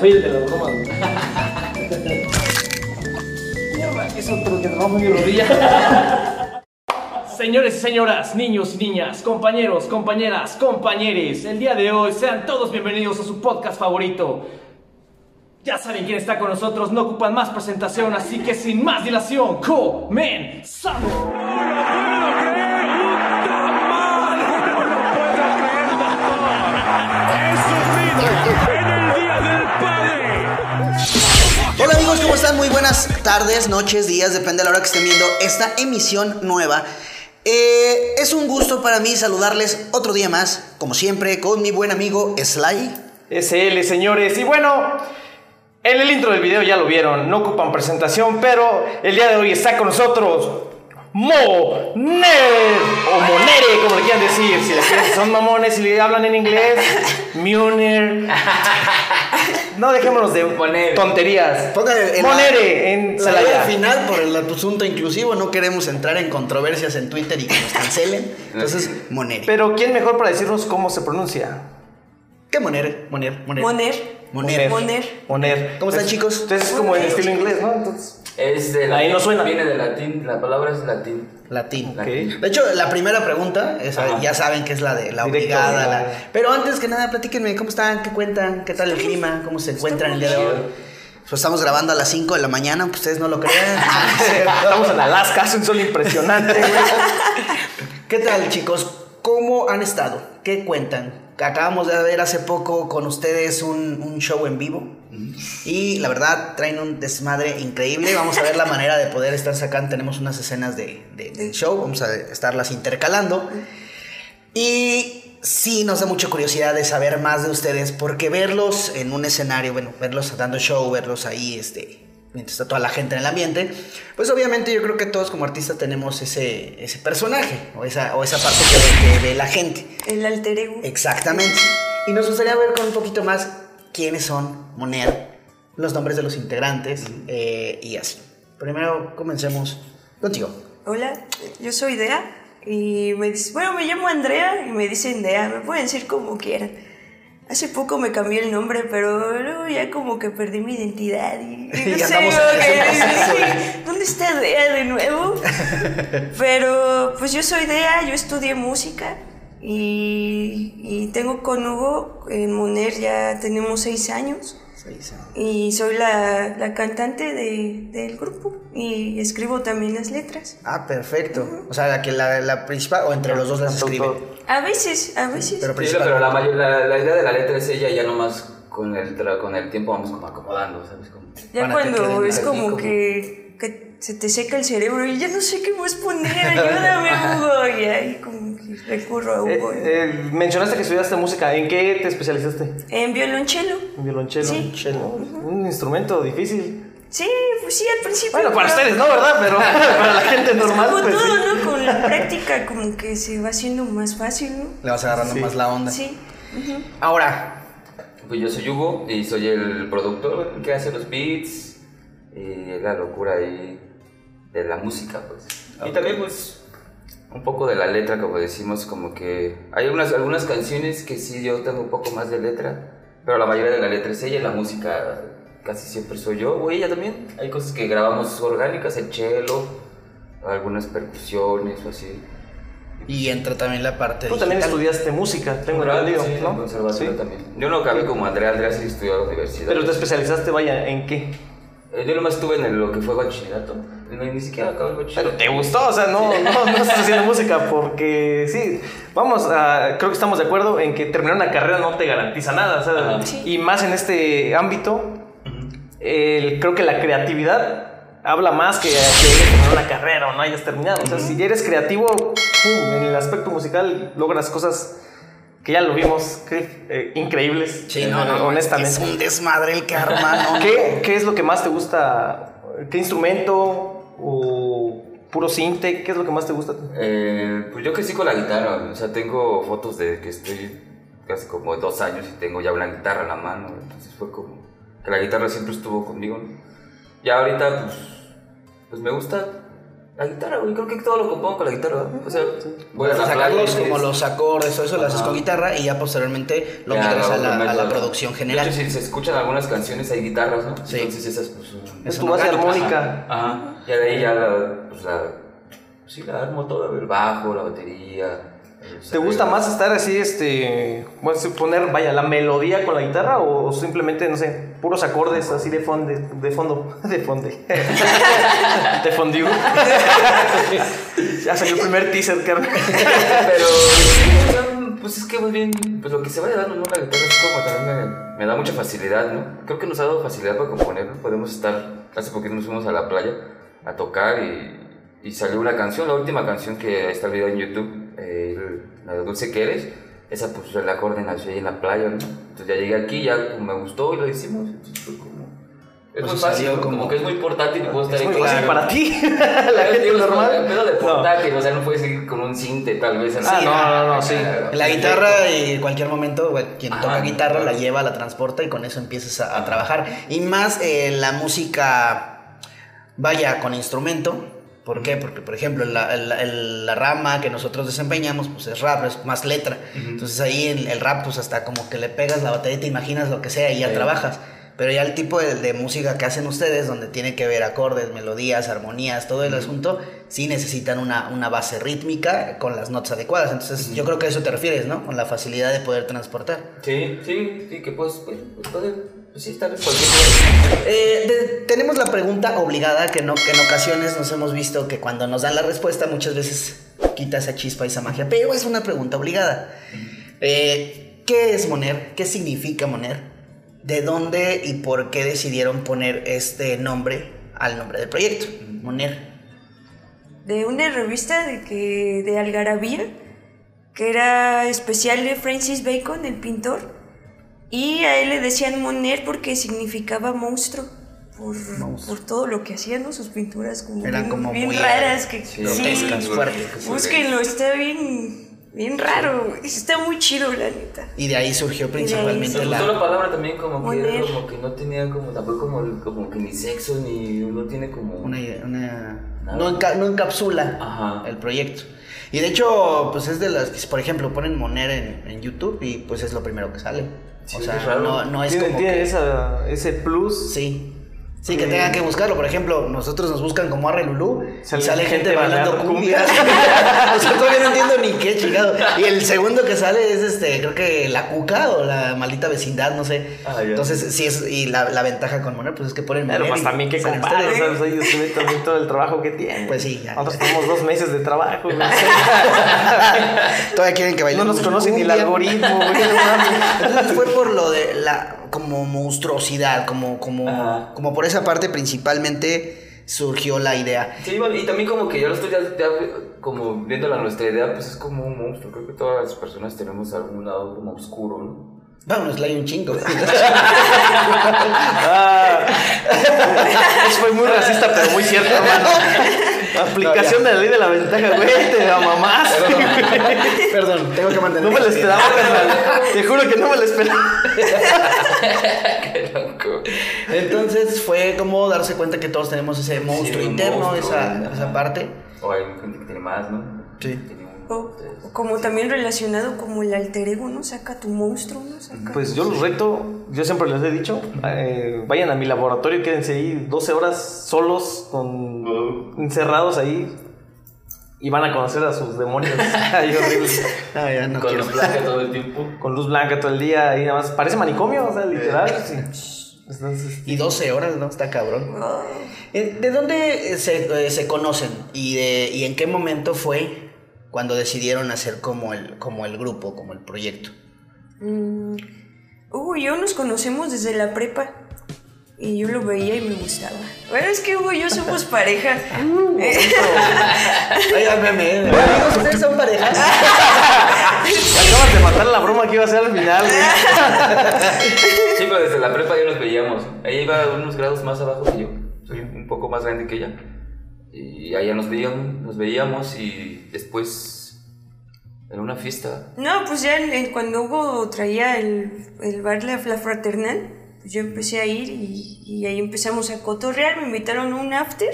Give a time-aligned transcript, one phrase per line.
[0.00, 0.70] Soy el de la broma.
[3.76, 6.62] Mierda, es otro que rompe mi rodilla.
[7.36, 12.72] Señores y señoras, niños y niñas, compañeros, compañeras, compañeres, el día de hoy sean todos
[12.72, 14.46] bienvenidos a su podcast favorito.
[15.64, 19.60] Ya saben quién está con nosotros, no ocupan más presentación, así que sin más dilación,
[19.60, 21.12] comenzamos.
[28.62, 28.76] Hola
[32.18, 32.56] ¿cómo están?
[32.56, 36.84] Muy buenas tardes, noches, días, depende de la hora que estén viendo esta emisión nueva.
[37.44, 41.92] Eh, es un gusto para mí saludarles otro día más, como siempre, con mi buen
[41.92, 42.90] amigo Sly.
[43.30, 44.36] Es él, señores.
[44.38, 44.96] Y bueno,
[45.84, 49.36] en el intro del video ya lo vieron, no ocupan presentación, pero el día de
[49.36, 50.69] hoy está con nosotros
[51.12, 52.78] Moner
[53.12, 54.60] o Monere, como le quieran decir.
[54.62, 56.76] Si, les quieren- si son mamones y le hablan en inglés,
[57.34, 58.28] Muner.
[59.78, 60.94] No dejémonos de Monere.
[60.94, 61.76] Tonterías.
[61.76, 63.62] en la- Monere en La Celaya.
[63.62, 67.58] al final por el asunto inclusivo, no queremos entrar en controversias en Twitter y que
[67.60, 68.32] nos cancelen.
[68.54, 69.42] Entonces, Monere.
[69.46, 71.62] Pero ¿quién mejor para decirnos cómo se pronuncia?
[72.50, 73.06] ¿Qué Monere?
[73.10, 73.62] Moner, Moner.
[73.64, 74.20] Moner.
[74.32, 74.68] Moner.
[74.70, 75.04] Moner.
[75.28, 75.76] Moner.
[75.80, 76.40] ¿Cómo están, chicos?
[76.42, 77.72] Entonces es como en estilo inglés, ¿no?
[77.72, 79.42] Entonces, Es de Ahí latín, no suena.
[79.42, 81.28] Viene de latín, la palabra es latín.
[81.50, 81.90] Latín.
[81.98, 82.04] ok.
[82.06, 85.86] De hecho, la primera pregunta, esa ya saben que es la de la Directo, obligada.
[85.86, 88.02] la- Pero antes que nada, platíquenme, ¿cómo están?
[88.02, 88.64] ¿Qué cuentan?
[88.64, 89.42] ¿Qué tal el clima?
[89.44, 90.54] ¿Cómo se encuentran el día de hoy?
[91.28, 93.78] Pues estamos grabando a las 5 de la mañana, aunque ustedes no lo crean.
[94.62, 96.72] Estamos en Alaska, hace un sol impresionante, güey.
[98.08, 98.90] ¿Qué tal, chicos?
[99.22, 100.20] ¿Cómo han estado?
[100.42, 101.12] ¿Qué cuentan?
[101.42, 104.96] Acabamos de ver hace poco con ustedes un, un show en vivo.
[105.64, 108.14] Y la verdad, traen un desmadre increíble.
[108.14, 109.90] Vamos a ver la manera de poder estar sacando.
[109.90, 111.78] Tenemos unas escenas de, de- del show.
[111.80, 113.48] Vamos a estarlas intercalando.
[114.54, 117.92] Y sí nos da mucha curiosidad de saber más de ustedes.
[117.92, 122.00] Porque verlos en un escenario, bueno, verlos dando show, verlos ahí, este.
[122.32, 123.70] Mientras está toda la gente en el ambiente,
[124.14, 128.22] pues obviamente yo creo que todos como artistas tenemos ese, ese personaje o esa, o
[128.22, 129.84] esa parte que ve- que ve la gente.
[130.06, 130.80] El alter ego.
[130.84, 131.58] Exactamente.
[132.06, 133.48] Y nos gustaría ver con un poquito más
[133.92, 135.38] quiénes son Moner,
[135.76, 138.18] los nombres de los integrantes eh, y así.
[138.58, 139.80] Primero comencemos
[140.20, 140.50] contigo.
[140.86, 141.26] Hola,
[141.58, 142.36] yo soy Dea.
[142.64, 145.48] Y me dice, bueno, me llamo Andrea y me dicen Dea.
[145.48, 146.70] Me pueden decir como quieran.
[147.50, 151.40] Hace poco me cambié el nombre, pero luego ya como que perdí mi identidad.
[151.40, 151.56] Y,
[151.90, 152.14] no sé,
[153.84, 155.34] ¿dónde está Dea de nuevo?
[156.38, 159.16] Pero pues yo soy Dea, yo estudié música.
[159.60, 164.56] Y, y tengo con Hugo en Moner ya tenemos seis años.
[164.82, 165.26] Seis años.
[165.34, 170.58] Y soy la, la cantante de- del grupo y escribo también las letras.
[170.64, 171.66] Ah, perfecto.
[171.68, 174.06] O sea, la que la, la principal o entre los dos las escribe.
[174.46, 175.58] A veces, a veces.
[175.60, 176.04] Pero Sí, principal.
[176.06, 179.18] pero la, mayor, la, la idea de la letra es ella, ya nomás con el,
[179.18, 181.08] tra- con el tiempo vamos como acomodando, ¿sabes?
[181.10, 185.28] Como, ya cuando es como, como- que, que se te seca el cerebro y ya
[185.28, 187.78] no sé qué más poner, ayúdame Hugo.
[187.78, 189.72] Y ahí como que recurro a Eh, Hugo.
[189.74, 191.54] eh, mencionaste que estudiaste música.
[191.54, 192.72] ¿En qué te especializaste?
[192.88, 193.76] En violonchelo.
[193.98, 194.46] En violonchelo.
[194.46, 194.72] Sí.
[194.74, 194.98] Cello.
[195.44, 196.86] Un instrumento difícil.
[197.10, 197.28] Sí,
[197.60, 198.32] pues sí, al principio.
[198.38, 199.36] Bueno, para ustedes no, ¿verdad?
[199.40, 199.56] Pero
[199.98, 201.40] para la gente normal, Como pues todo, sí.
[201.64, 201.70] ¿no?
[201.70, 204.64] Con la práctica como que se va haciendo más fácil, ¿no?
[204.84, 205.40] Le vas agarrando Sí.
[205.40, 205.90] más la onda.
[205.90, 206.16] Sí.
[207.00, 207.62] Ahora,
[208.28, 211.76] pues yo soy Hugo y soy el productor que hace los beats
[212.34, 213.78] y la locura ahí
[214.52, 215.46] de la música, pues.
[215.88, 216.62] Y también, pues,
[217.32, 221.42] un poco de la letra, como decimos, como que hay algunas, algunas canciones que sí
[221.44, 222.90] yo tengo un poco más de letra,
[223.24, 225.22] pero la mayoría de la letra es ella la música
[225.64, 227.28] casi siempre soy yo o ella también.
[227.38, 229.64] Hay cosas que grabamos orgánicas, el cello,
[230.46, 232.20] algunas percusiones o así.
[233.06, 236.56] y entra también la parte Tú también estudiaste música, tengo Claro, entendido, sí, ¿no?
[236.56, 237.16] conservatorio Sí.
[237.16, 237.40] también.
[237.56, 239.66] Yo no acabé como Andrea, Andrea sí estudió a la universidad.
[239.68, 241.32] Pero te especializaste, vaya, ¿en qué?
[241.92, 243.74] Eh, Yo nomás estuve en el- lo que fue bachillerato.
[244.10, 245.36] No, ni siquiera acabé el Pero bachillerato.
[245.36, 248.80] te gustó, o sea, no, no, no estás haciendo música porque sí,
[249.14, 252.52] vamos, a, creo que estamos de acuerdo en que terminar una carrera no te garantiza
[252.52, 253.22] nada, o sea, Ajá.
[253.26, 253.42] Sí.
[253.44, 255.00] y más en este ámbito,
[256.00, 257.86] el- creo que la creatividad
[258.22, 261.40] habla más que, que hayas terminado una carrera o no hayas terminado, o sea, si
[261.42, 265.00] eres creativo, pum, en el aspecto musical logras cosas
[265.70, 268.90] que ya lo vimos, que, eh, increíbles, Sí, no, no, honestamente.
[268.90, 270.58] Es un desmadre el que arma, ¿no?
[270.58, 272.62] ¿Qué, ¿Qué es lo que más te gusta?
[272.90, 274.16] ¿Qué instrumento?
[274.18, 276.02] ¿O puro cinte?
[276.02, 276.74] ¿Qué es lo que más te gusta?
[276.96, 278.90] Eh, pues yo crecí con la guitarra.
[278.90, 280.80] O sea, tengo fotos de que estoy
[281.28, 283.68] casi como dos años y tengo ya una guitarra en la mano.
[283.80, 284.58] Entonces fue como
[285.04, 286.38] que la guitarra siempre estuvo conmigo.
[286.38, 286.48] ¿no?
[287.22, 287.96] Ya ahorita, pues,
[288.90, 289.46] pues me gusta
[290.20, 292.04] La guitarra, güey, creo que todo lo compongo con la guitarra.
[292.12, 292.20] ¿no?
[292.26, 292.42] O sea,
[292.92, 295.78] voy a la Sacarlos playa y como los acordes, todo eso lo haces con guitarra
[295.78, 298.66] y ya posteriormente lo Ya, migras a la, a la producción general.
[298.66, 300.74] De hecho, si se escuchan algunas canciones hay guitarras, ¿no?
[300.84, 300.98] Sí.
[300.98, 301.68] Entonces esas pues.
[302.04, 303.24] Es Son tu base armónica.
[303.30, 303.82] Ajá.
[303.86, 305.22] Ya de ahí ya la, pues la...
[306.06, 308.58] Sí, la armo toda, el bajo, la batería.
[309.10, 313.72] ¿Te gusta más estar así, este, bueno, poner, vaya, la melodía con la guitarra o
[313.72, 317.48] simplemente, no sé, puros acordes así de fondo, de fondo, de fondo,
[319.04, 319.46] de fondiu?
[321.44, 322.68] ya salió el primer teaser, carnal.
[322.70, 323.66] Pero,
[324.52, 325.70] son- pues es que muy bien,
[326.02, 328.54] pues lo que se vaya dando en una guitarra es como también me, me da
[328.56, 329.44] mucha facilidad, ¿no?
[329.64, 331.14] Creo que nos ha dado facilidad para componer, ¿no?
[331.22, 333.32] Podemos estar, hace poquito nos fuimos a la playa
[333.86, 334.78] a tocar y,
[335.22, 339.14] y salió una canción, la última canción que está el video en YouTube, eh, la
[339.14, 339.88] de Dulce que eres,
[340.30, 342.18] esa pues el acorde nació ahí en la playa, ¿no?
[342.18, 345.40] Entonces ya llegué aquí, ya me gustó y lo hicimos, entonces como...
[346.12, 346.80] Es Pues muy fácil, ¿no?
[346.80, 346.96] como...
[346.98, 349.38] como- que es muy portátil y puedo estar Es muy en fácil para ti, la
[349.72, 350.64] Pero, gente normal.
[350.66, 350.98] pedo de No.
[350.98, 353.36] portátil, o sea, no puedes ir con un cinte tal vez.
[353.36, 353.46] así.
[353.48, 354.34] Ah, no, no, no, sí.
[354.72, 358.68] La guitarra y en cualquier momento quien Ajá, toca guitarra la lleva, la transporta y
[358.68, 360.06] con eso empiezas a, a trabajar.
[360.28, 362.56] Y más eh, la música,
[363.16, 364.44] vaya, con instrumento.
[364.90, 365.16] ¿Por qué?
[365.16, 369.44] Porque, por ejemplo, la, la- la rama que nosotros desempeñamos pues es rap, es más
[369.44, 369.78] letra.
[369.94, 372.86] Entonces ahí el, el rap pues hasta como que le pegas la batería y te
[372.88, 373.94] imaginas lo que sea y ya Sí.
[373.94, 374.40] trabajas.
[374.76, 378.12] Pero ya el tipo de, de música que hacen ustedes, donde tiene que ver acordes,
[378.12, 383.52] melodías, armonías, todo el asunto, sí necesitan una, una base rítmica con las notas adecuadas.
[383.52, 385.06] Entonces, yo creo que a eso te refieres, ¿no?
[385.06, 386.60] Con la facilidad de poder transportar.
[386.82, 389.04] Sí, sí, sí, que pues, pues, pues, puede, pues
[389.36, 389.80] sí, tal vez.
[390.86, 395.26] Eh, tenemos la pregunta obligada que, no, que en ocasiones nos hemos visto que cuando
[395.26, 396.80] nos dan la respuesta muchas veces
[397.14, 399.72] quita esa chispa, esa magia, pero es una pregunta obligada.
[400.40, 402.14] Eh, ¿Qué es Moner?
[402.16, 403.20] ¿Qué significa Moner?
[403.82, 408.46] ¿De dónde y por qué decidieron poner este nombre al nombre del proyecto?
[408.82, 409.30] Moner.
[410.46, 413.06] de una revista de, que, de Algarabía,
[413.94, 416.99] que era especial de Francis Bacon, el pintor,
[417.70, 420.84] y a él le decían Moner porque significaba monstruo.
[421.38, 422.16] Por, Monstruo.
[422.16, 423.12] por todo lo que hacían, ¿no?
[423.14, 425.24] sus pinturas como Eran bien, como bien muy raras.
[425.24, 426.86] Que, Sí, sí, grotescas, fuertes.
[426.86, 431.08] búsquenlo, está bien, bien raro, está muy chido, la neta.
[431.16, 432.78] Y de ahí surgió ahí principalmente Me la...
[432.78, 436.28] gustó la palabra también como que, era como que no tenía como, tampoco como, como
[436.28, 438.16] que ni sexo, ni no tiene como...
[438.16, 439.20] una, idea- una-
[439.56, 441.26] no, enca- no encapsula Ajá.
[441.26, 441.84] el proyecto.
[442.32, 445.78] Y de hecho, pues es de las que, por ejemplo, ponen Moner en, en YouTube
[445.80, 447.04] y pues es lo primero que sale.
[447.50, 448.00] Sí, o es sea, raro.
[448.02, 450.52] no, no es tiene como tiene que- esa, ese plus.
[450.52, 450.96] Sí.
[451.42, 452.36] Sí, que tengan que buscarlo.
[452.36, 456.30] Por ejemplo, nosotros nos buscan como Arre Lulú y Sale gente gente bailando cumbias.
[457.16, 458.76] o sea, todavía no entiendo ni qué chingado.
[458.98, 462.94] Y el segundo que sale es este, creo que la cuca o la maldita vecindad,
[462.94, 463.38] no sé.
[463.46, 463.56] Ah.
[463.62, 466.52] Entonces, sí es, y la, la ventaja con Moner, pues es que ponen Pero Moner
[466.52, 467.22] pues también que ustedes.
[467.58, 467.80] ¿sabes?
[467.80, 469.66] Ellos tienen también todo el trabajo que tienen.
[469.66, 471.78] Pues sí, ya, Nosotros tenemos dos meses de trabajo, güey.
[473.74, 475.88] Todavía quieren que No bailemos nos conocen ni el algoritmo, güey.
[475.88, 476.86] no.
[476.86, 480.92] Entonces fue por lo de la como monstruosidad, como como Ajá.
[480.94, 484.16] como por esa parte principalmente surgió la idea.
[484.24, 485.86] Sí, bueno, y también como que yo lo estoy ya, ya
[486.40, 488.72] como viéndola nuestra idea, pues es como un monstruo.
[488.72, 491.80] Creo que todas las personas tenemos algún lado como oscuro, ¿no?
[492.06, 492.96] Vámonos, hay un chingo.
[495.12, 495.66] Ah,
[497.08, 498.88] eso fue muy racista, pero muy cierto, hermano.
[499.90, 501.48] Aplicación de la ley de la ventaja, güey.
[501.48, 502.52] Te la mamás.
[503.72, 504.70] Perdón, tengo que mantener.
[504.70, 506.02] No me lo esperaba, carnal.
[506.12, 507.42] Te juro que no me lo esperaba.
[509.02, 509.82] Qué loco.
[510.28, 515.08] Entonces fue como darse cuenta que todos tenemos ese monstruo interno, monstruo, esa, esa parte.
[515.40, 516.62] O hay gente que tiene más, ¿no?
[517.00, 517.18] Sí.
[517.70, 517.92] O,
[518.24, 520.62] o como también relacionado como el alter ego, ¿no?
[520.64, 521.80] Saca tu monstruo, ¿no?
[521.80, 523.00] Saca Pues yo los reto,
[523.30, 528.08] yo siempre les he dicho, eh, vayan a mi laboratorio, quédense ahí 12 horas solos,
[528.10, 530.12] con, encerrados ahí,
[531.20, 532.52] y van a conocer a sus demonios.
[532.92, 533.14] Ay.
[533.94, 534.64] Ah, ya no Con quiero.
[534.64, 535.68] los blancos todo el tiempo.
[535.78, 537.30] Con luz blanca todo el día, y nada más.
[537.32, 538.84] Parece manicomio, o sea, literal.
[538.84, 538.94] sí.
[539.70, 541.06] Entonces, Y 12 horas, ¿no?
[541.06, 541.76] Está cabrón.
[542.52, 546.89] Eh, ¿De dónde eh, se, eh, se conocen y, de, y en qué momento fue
[547.30, 550.50] cuando decidieron hacer como el, como el grupo, como el proyecto?
[551.20, 551.76] mm,
[552.52, 554.50] Hugo y yo nos conocemos desde la prepa.
[555.42, 556.76] Y yo lo veía y me gustaba.
[557.08, 558.76] Bueno, es que Hugo y yo somos pareja.
[560.94, 561.70] Oigan, meme, ¿eh?
[562.16, 562.86] ¿ustedes son pareja?
[562.90, 566.44] acabas de matar la broma que iba a ser al final.
[568.36, 569.82] Sí, pero desde la prepa ya nos veíamos.
[570.04, 571.68] Ella iba unos grados más abajo que yo.
[572.04, 573.32] Soy un poco más grande que ella.
[574.12, 577.60] Y allá nos veíamos, nos veíamos y después
[578.50, 579.32] en una fiesta.
[579.36, 584.12] No, pues ya en- en- cuando Hugo traía el, el bar La, La Fraternal, pues
[584.12, 587.00] yo empecé a ir y, y ahí empezamos a cotorrear.
[587.00, 588.12] Me invitaron a un after.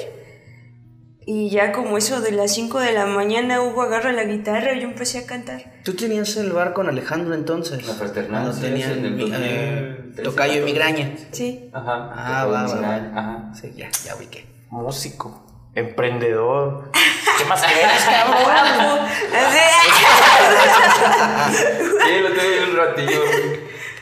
[1.28, 4.80] Y ya como eso de las 5 de la mañana Hugo agarra la guitarra y
[4.80, 5.80] yo empecé a cantar.
[5.84, 7.84] ¿Tú tenías el bar con Alejandro entonces?
[7.84, 11.16] La fraternal, Cuando sí, tenían en el eh, 2013, Tocayo y migraña.
[11.32, 11.68] Sí.
[11.72, 12.10] Ajá.
[12.14, 12.96] Ah, va, va, va.
[13.18, 13.52] Ajá.
[13.60, 14.46] Sí, ya, ya ubiqué.
[14.70, 15.44] Músico,
[15.76, 16.90] emprendedor.
[17.38, 18.42] ¿Qué más quieres, cabrón?
[18.42, 19.04] Guapo.
[19.37, 19.59] Así.
[21.52, 23.21] Sí, lo tuve un ratillo.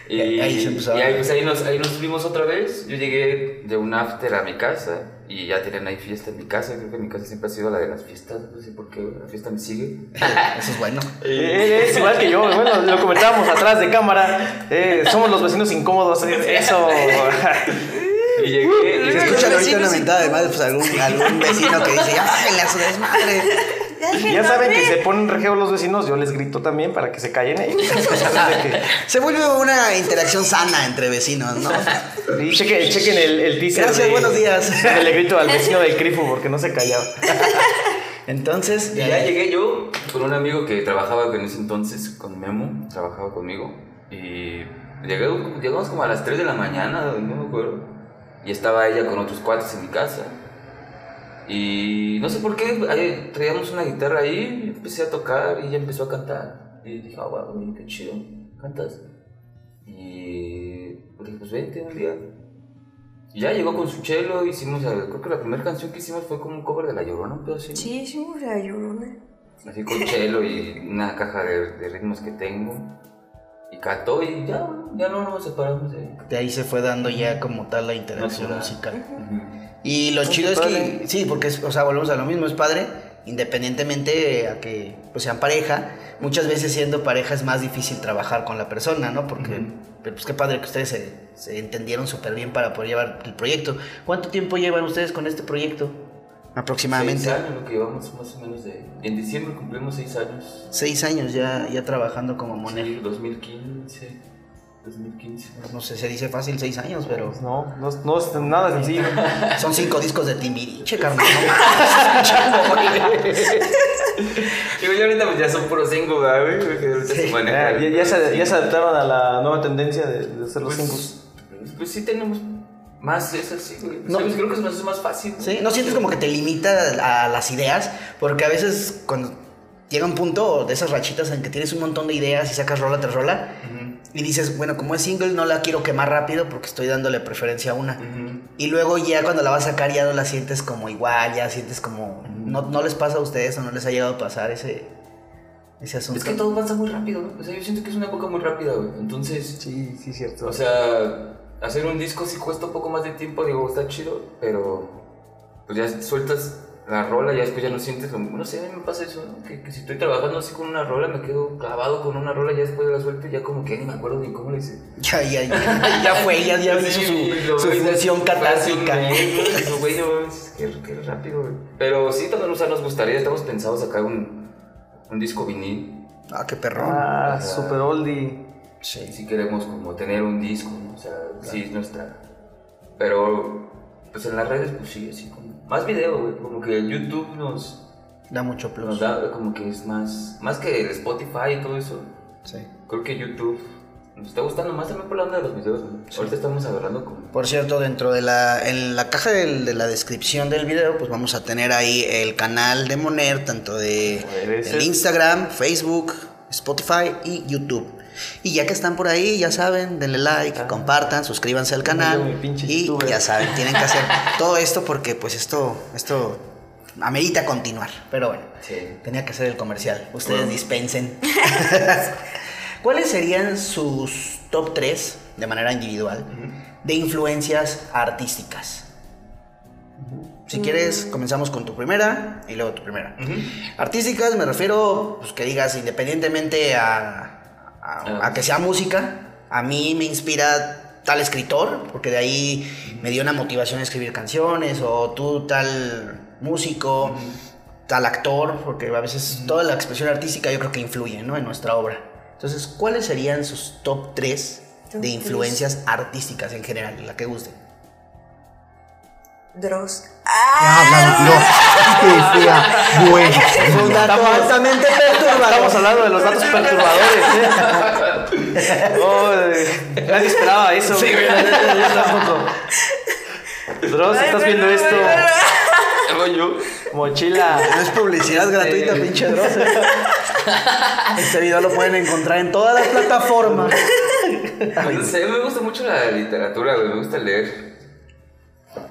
[0.06, 2.86] Y Y ahí se empezó y ahí, pues, ahí, nos, ahí nos vimos otra vez.
[2.86, 6.44] Yo llegué de un after a mi casa y ya tenían ahí fiesta en mi
[6.44, 6.74] casa.
[6.76, 8.38] Creo que mi casa siempre ha sido la de las fiestas.
[8.54, 9.96] No sé por qué la fiesta me sigue.
[10.58, 11.00] Eso es bueno.
[11.24, 14.66] Eh, Es igual que yo, bueno, lo comentábamos atrás de cámara.
[14.70, 16.22] eh, somos los vecinos incómodos.
[16.46, 16.88] Eso.
[18.44, 18.66] Y llegué.
[18.66, 22.12] y Si Los escuchan ahorita una mentada de madre, pues algún, algún vecino que dice,
[22.14, 23.42] ya bájenle a su desmadre.
[24.32, 27.32] Ya saben que se ponen rejeo los vecinos, yo les grito también para que se
[27.32, 27.58] callen.
[27.58, 27.74] eh.
[29.06, 31.70] Se vuelve una interacción sana entre vecinos, ¿no?
[32.42, 33.84] Y chequen, chequen el, el teaser.
[33.84, 34.70] Gracias, de- buenos días.
[35.02, 37.04] Le grito al vecino del Crifu porque no se callaba.
[38.26, 42.88] Entonces, Y ya llegué yo con un amigo que trabajaba en ese entonces con Memo,
[42.90, 43.74] trabajaba conmigo.
[44.10, 44.62] Y
[45.06, 47.93] llegamos como a las 3 de la mañana, no me acuerdo.
[48.44, 50.26] Y estaba ella con otros cuates en mi casa.
[51.48, 55.78] Y no sé por qué, ahí traíamos una guitarra ahí, empecé a tocar y ella
[55.78, 56.80] empezó a cantar.
[56.84, 58.14] Y dije, ah, wow, qué chido,
[58.60, 59.00] cantas.
[59.86, 62.14] Y dije, pues vente un día.
[63.34, 66.40] Y ya llegó con su chelo, hicimos, creo que la primera canción que hicimos fue
[66.40, 67.74] como un cover de La Llorona, un pedo así.
[67.74, 69.16] Sí, hicimos la llorona.
[69.66, 72.74] Así con chelo y una caja de, de ritmos que tengo.
[73.72, 76.16] Y cantó y ya, ya no nos separamos de ahí.
[76.28, 78.58] de ahí se fue dando ya como tal la interacción Natural.
[78.58, 79.04] musical.
[79.10, 79.40] Ujú.
[79.82, 80.98] Y lo Oh, chido es padre.
[81.02, 82.86] que, sí, porque, es- o sea, volvemos a lo mismo, es padre,
[83.26, 88.58] independientemente a que pues, sean pareja, muchas veces siendo pareja es más difícil trabajar con
[88.58, 89.26] la persona, ¿no?
[89.26, 89.66] Porque,
[90.02, 93.34] pero pues qué padre que ustedes se, se entendieron súper bien para poder llevar el
[93.34, 93.76] proyecto.
[94.06, 95.90] ¿Cuánto tiempo llevan ustedes con este proyecto?
[96.54, 97.24] Aproximadamente.
[97.24, 98.84] Seis años lo que llevamos más o menos de...
[99.02, 100.66] En diciembre cumplimos seis años.
[100.70, 102.86] Seis años ya, ya trabajando como monero.
[102.86, 104.33] Sí, 2015.
[104.84, 105.48] 2015.
[105.72, 108.70] No sé, se dice fácil seis años, pero Pues no, no, es- no es nada
[108.72, 109.02] sencillo.
[109.58, 111.26] son cinco discos de Timbiriche, carnal.
[114.80, 116.58] Digo, yo ahorita pues ya son puros cinco, güey.
[116.58, 117.72] porque ahorita se maneja.
[117.72, 120.74] Ya, ya- ya se, ya se adaptaron a la nueva tendencia de, de hacer los
[120.74, 121.20] Pues, singles.
[121.76, 122.38] pues sí tenemos
[123.00, 123.98] más es así, güey.
[124.06, 124.18] No.
[124.18, 124.34] ¿Sabes?
[124.34, 125.34] Creo que es más, es más fácil.
[125.38, 129.32] Sí, no sientes como que te limita a las ideas, porque a veces cuando
[129.90, 132.78] llega un punto de esas rachitas en que tienes un montón de ideas y sacas
[132.80, 133.52] rola tras rola
[134.14, 137.72] y dices, bueno, como es single no la quiero quemar rápido porque estoy dándole preferencia
[137.72, 137.94] a una.
[137.94, 138.38] ujú.
[138.58, 141.50] Y luego ya cuando la vas a sacar ya no la sientes como igual, ya
[141.50, 142.22] sientes como...
[142.46, 144.86] No, no les pasa a ustedes o no les ha llegado a pasar ese,
[145.80, 146.18] ese asunto.
[146.20, 147.22] Es que todo avanza muy rápido.
[147.40, 148.88] O sea, yo siento que es una época muy rápida, güey.
[149.00, 150.46] Entonces, Sí, sí, cierto.
[150.46, 154.20] o sea, hacer un disco sí cuesta un poco más de tiempo, digo, está chido,
[154.40, 154.88] pero
[155.66, 158.36] pues ya sueltas la rola, ya después ya no sientes lo mismo.
[158.36, 159.42] No sé, a mí me pasa eso, ¿no?
[159.42, 162.52] Que, que si estoy trabajando así con una rola, me quedo clavado con una rola,
[162.52, 164.78] ya después la suelto y ya como que ni me acuerdo ni cómo le hice.
[164.98, 168.96] Ya, ya, ya, ya fue, ya, ya hizo Sí, su, su función catártica.
[169.80, 169.96] güey,
[170.58, 171.54] qué, qué rápido, güey.
[171.78, 174.50] Pero sí, también, o sea, nos gustaría, estamos pensados sacar un,
[175.10, 176.06] un disco vinil.
[176.32, 176.90] Ah, qué perrón.
[176.92, 178.44] Ah, super oldie.
[178.80, 179.10] Sí.
[179.12, 180.94] Si queremos como tener un disco, ¿no?
[180.94, 182.16] O sea, sí es nuestra.
[182.98, 183.70] Pero,
[184.14, 185.52] pues en las redes, pues sí, así como.
[185.68, 186.36] Más video, güey.
[186.36, 187.82] Como que YouTube nos,
[188.30, 188.86] Da mucho plus.
[188.88, 190.38] nos da, como que es más.
[190.40, 192.00] Más que el Spotify y todo eso.
[192.44, 192.58] Sí.
[192.88, 193.58] Creo que YouTube
[194.16, 195.98] nos está gustando más también por la onda de los videos, ¿no?
[196.16, 197.16] Ahorita estamos agarrando como.
[197.32, 201.10] Por cierto, dentro de la, en la caja del- de, la descripción del video, pues
[201.10, 204.18] vamos a tener ahí el canal de Moner, tanto de
[204.62, 204.82] el.
[204.82, 206.12] Instagram, Facebook,
[206.50, 207.86] Spotify y YouTube.
[208.42, 212.38] Y ya que están por ahí, ya saben, denle like, compartan, suscríbanse al canal.
[212.42, 213.08] Y youtuber.
[213.08, 214.02] ya saben, tienen que hacer
[214.38, 216.38] todo esto porque pues esto, esto
[217.00, 217.90] amerita continuar.
[218.10, 218.76] Pero bueno, Sí.
[219.02, 220.08] tenía que hacer el comercial.
[220.12, 220.52] Ustedes Bueno.
[220.52, 221.18] dispensen.
[222.82, 226.24] ¿Cuáles serían sus top 3 de manera individual
[226.84, 228.84] de influencias artísticas?
[230.46, 233.16] Si quieres, comenzamos con tu primera y luego tu primera.
[233.78, 237.43] Artísticas me refiero, pues que digas, independientemente a,
[237.84, 243.10] a- a que sea música, a mí me inspira tal escritor, porque de ahí me
[243.10, 247.14] dio una motivación a escribir canciones, o tú tal músico,
[247.86, 251.36] tal actor, porque a veces toda la expresión artística yo creo que influye ¿no?
[251.36, 252.00] en nuestra obra.
[252.32, 255.12] Entonces, ¿cuáles serían sus top 3 Top de tres.
[255.14, 257.50] influencias artísticas en general, la que guste?
[259.54, 260.04] Dross.
[262.00, 262.56] Que sea
[263.10, 263.36] bueno.
[263.84, 265.50] Un dato altamente perturbador.
[265.50, 267.24] Estamos hablando de los datos perturbadores.
[268.54, 268.98] ¿eh?
[269.02, 269.32] Oh,
[270.08, 270.94] nadie esperaba eso.
[270.94, 271.12] Sí,
[273.82, 274.88] Dross, ¿estás perdón, viendo esto?
[274.88, 275.26] perdón.
[276.10, 276.58] hago yo.
[276.92, 277.60] Mochila.
[277.74, 279.56] No es publicidad gratuita, pinche Dross.
[281.18, 283.74] Este video lo pueden encontrar en todas las plataformas.
[284.58, 287.73] No sé, me gusta mucho la literatura, güey, me gusta leer.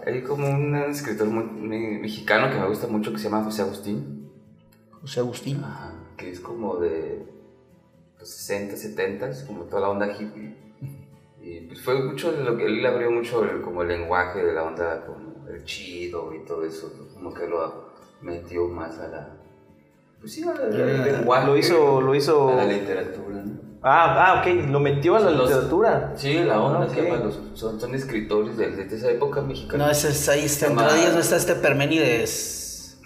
[0.05, 3.61] Hay como un escritor muy, muy mexicano que me gusta mucho que se llama José
[3.61, 4.29] Agustín.
[4.91, 5.63] José Agustín.
[5.63, 7.25] Ajá, que es como de
[8.19, 10.55] los 60, 70, es como toda la onda hippie.
[11.41, 14.63] Y pues fue mucho lo que él abrió mucho el, como el lenguaje de la
[14.63, 19.37] onda, como el chido y todo eso, como que lo metió más a la.
[20.23, 21.45] Pues sí, lenguaje.
[21.47, 23.59] Lo hizo- lo hizo- A la literatura, ¿no?
[23.81, 24.69] Ah, ah, ok.
[24.69, 26.13] Lo metió a la Los- literatura.
[26.15, 26.93] Sí, la onda Ok.
[26.95, 29.83] se llama, los, son, son escritores de, de esa época mexicana.
[29.83, 30.67] No, ese es ahí está.
[30.67, 32.97] Entre ellos no está este Perménides.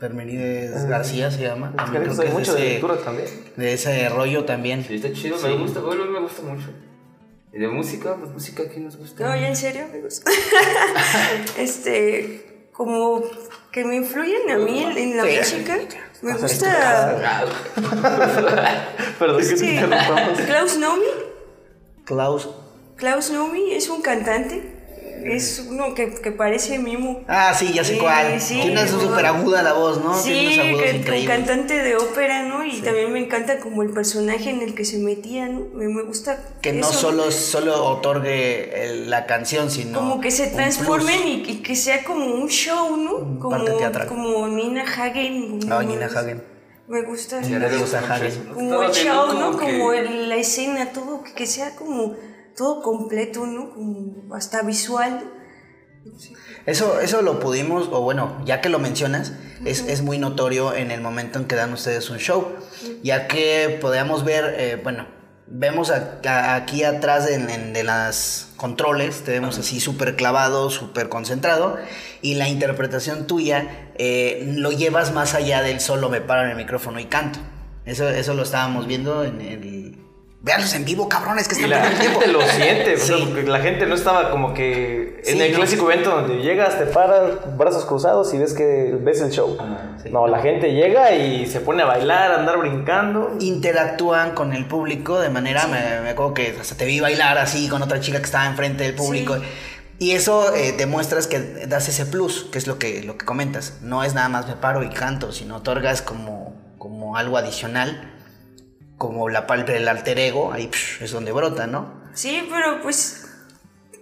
[0.00, 1.70] Perménides García se llama.
[1.70, 3.28] Es También que creo que es mucho de de ese- lectura también.
[3.56, 4.84] De ese rollo también.
[4.84, 6.68] Sí, está chido, me gusta, bueno, me gusta mucho.
[7.52, 9.26] Y de música, pues música, ¿qué nos gusta?
[9.28, 10.22] No, ya en serio, amigos.
[11.58, 13.22] este, como
[13.78, 15.36] que me influyen a mí en, en la Sí.
[15.38, 15.78] música.
[16.22, 17.44] Me gusta.
[19.20, 19.78] Perdón que Sí.
[20.46, 21.04] Klaus Nomi.
[22.04, 22.48] Klaus.
[22.96, 24.77] Klaus Nomi es un cantante.
[25.24, 27.22] Es uno que, que parece mimo.
[27.28, 28.40] Ah, sí, ya sé Sí, cuál.
[28.40, 28.54] sí.
[28.54, 30.14] Tiene una súper aguda la voz, ¿no?
[30.20, 32.64] Sí, un cantante de ópera, ¿no?
[32.64, 35.66] Y también me encanta como el personaje en el que se metía, ¿no?
[35.74, 36.38] Me, me gusta.
[36.62, 39.98] Que no solo, solo otorgue el- la canción, sino.
[39.98, 43.38] como que se transformen y, y que sea como un show, ¿no?
[43.38, 44.08] Como, parte teatral.
[44.08, 45.60] como Nina Hagen.
[45.60, 46.42] como- Ah, Nina Hagen.
[46.88, 47.44] Me gusta.
[47.44, 48.32] Sí, gusta Hagen.
[48.54, 49.52] Como el show, ¿no?
[49.52, 52.14] Como que- Como el- la escena, todo, que sea como
[52.58, 53.70] todo completo, ¿no?
[53.72, 55.32] Como hasta visual.
[56.66, 59.32] Eso, eso lo pudimos, o bueno, ya que lo mencionas,
[59.64, 62.48] es, es muy notorio en el momento en que dan ustedes un show,
[63.02, 65.06] ya que podíamos ver, eh, bueno,
[65.46, 70.68] vemos a- a- aquí atrás de, en- de las controles, te vemos así súper clavado,
[70.70, 71.78] súper concentrado,
[72.22, 76.56] y la interpretación tuya eh, lo llevas más allá del solo me paro en el
[76.56, 77.38] micrófono y canto.
[77.86, 79.98] Eso, eso lo estábamos viendo en el...
[80.40, 82.38] Veanlos en vivo, cabrones, que están la perdiendo el tiempo.
[82.40, 83.24] lo siente, o sea, Sí.
[83.34, 85.58] porque la gente no estaba como que en Sí, el no.
[85.58, 89.56] clásico evento donde llegas, te paras, brazos cruzados y ves que ves el show.
[89.60, 90.10] Ah, sí.
[90.10, 93.36] No, la gente llega y se pone a bailar, a andar brincando.
[93.40, 97.68] interactúan con el público de manera, me, me acuerdo que hasta te vi bailar así
[97.68, 99.34] con otra chica que estaba enfrente del público.
[99.36, 99.42] Sí.
[100.00, 103.78] Y eso eh, demuestras que das ese plus, que es lo que, lo que comentas.
[103.82, 108.14] No es nada más me paro y canto, sino otorgas como, como algo adicional,
[108.98, 112.02] como la parte del alter ego, ahí es donde brota, ¿no?
[112.14, 113.26] Sí, pero pues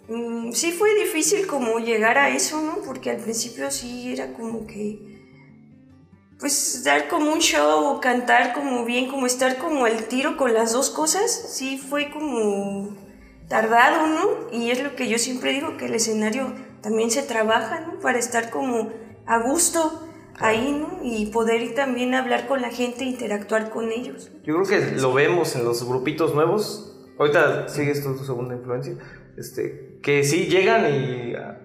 [0.08, 2.78] mm, sí fue difícil como llegar a eso, ¿no?
[2.84, 5.14] Porque al principio sí era como que
[6.38, 10.72] pues dar como un show, cantar como bien, como estar como al tiro con las
[10.72, 12.94] dos cosas, sí fue como
[13.48, 14.50] tardado, ¿no?
[14.52, 18.00] Y es lo que yo siempre digo, que el escenario también se trabaja, ¿no?
[18.00, 18.90] Para estar como
[19.26, 20.05] a gusto
[20.40, 21.00] ahí, ¿no?
[21.02, 24.30] Y poder ir también hablar con la gente, interactuar con ellos.
[24.44, 26.96] Yo creo que lo vemos en los grupitos nuevos.
[27.18, 28.94] Ahorita sigues tu, segunda influencia.
[29.36, 31.58] Este, que sí llegan y ah,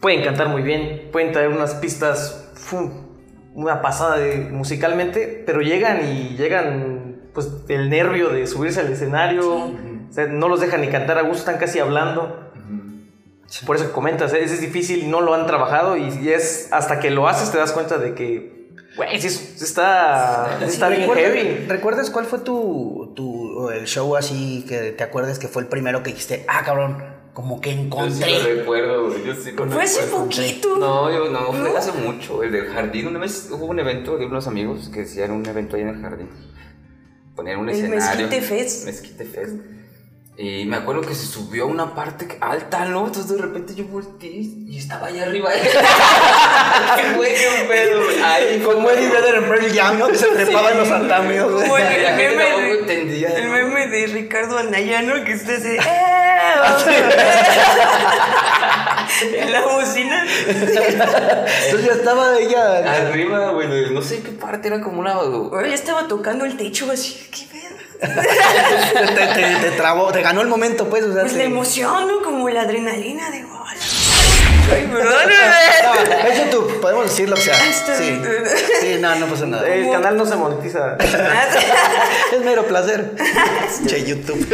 [0.00, 3.06] pueden cantar muy bien, pueden traer unas pistas, ¡fum!
[3.54, 9.56] una pasada de, musicalmente, pero llegan y llegan pues el nervio de subirse al escenario,
[9.56, 12.50] o sea, no los dejan ni cantar a gusto, están casi hablando.
[13.64, 14.42] Por eso que comentas, ¿eh?
[14.42, 17.72] es difícil, no lo han trabajado y y es hasta que lo haces te das
[17.72, 21.66] cuenta de que, güey, sí, sí está, sí está bien ¿Recuerdas- heavy.
[21.68, 26.02] ¿Recuerdas cuál fue tu, tu el show así que te acuerdes que fue el primero
[26.02, 28.38] que dijiste, ah, cabrón, como que Yo sí encontré?
[28.38, 30.76] lo recuerdo, güey, yo sí lo Fue hace poquito.
[30.78, 33.06] No, yo no, fue hace mucho, el del jardín.
[33.08, 36.00] Una vez hubo un evento de unos amigos que hacían un evento ahí en el
[36.00, 36.30] jardín.
[37.36, 38.26] Ponían un El escenario.
[38.26, 38.86] Mezquite Fest.
[38.86, 39.54] Mezquite Fest.
[40.38, 43.06] Y me acuerdo que se subió a una parte alta, ¿no?
[43.06, 45.50] Entonces de repente yo volteé y estaba allá arriba.
[46.96, 48.02] ¡Qué güey, qué pedo!
[48.22, 50.08] Ahí Como Eddie Vedder en Pearl Jam, ¿no?
[50.08, 51.50] Que se trepaba en los andamios.
[51.50, 51.64] güey.
[51.64, 53.52] Como el, el meme de, entendía, el ¿no?
[53.54, 55.24] meme de Ricardo Anaya, ¿no?
[55.24, 55.80] Que está así, ¡eh!
[59.40, 60.26] en la bocina.
[60.48, 63.08] Entonces ya estaba ella.
[63.08, 65.14] Arriba, güey, de no sé qué parte era como una.
[65.66, 67.75] Ya estaba tocando el techo así, ¿qué pedo?
[69.16, 71.04] Te, te- te trabó, te ganó el momento, pues.
[71.04, 72.22] O sea, Pues te- la emoción, ¿no?
[72.22, 73.56] Como la adrenalina de bola.
[74.72, 75.14] Ay, perdón.
[75.14, 77.68] No, eso tú, podemos decir lo que sea.
[77.70, 78.04] Está Sí.
[78.10, 78.22] bien.
[78.80, 79.68] Sí, no, no pasa nada.
[79.72, 80.96] El canal no se monetiza.
[82.32, 83.12] Es mero placer.
[83.86, 84.46] che, YouTube.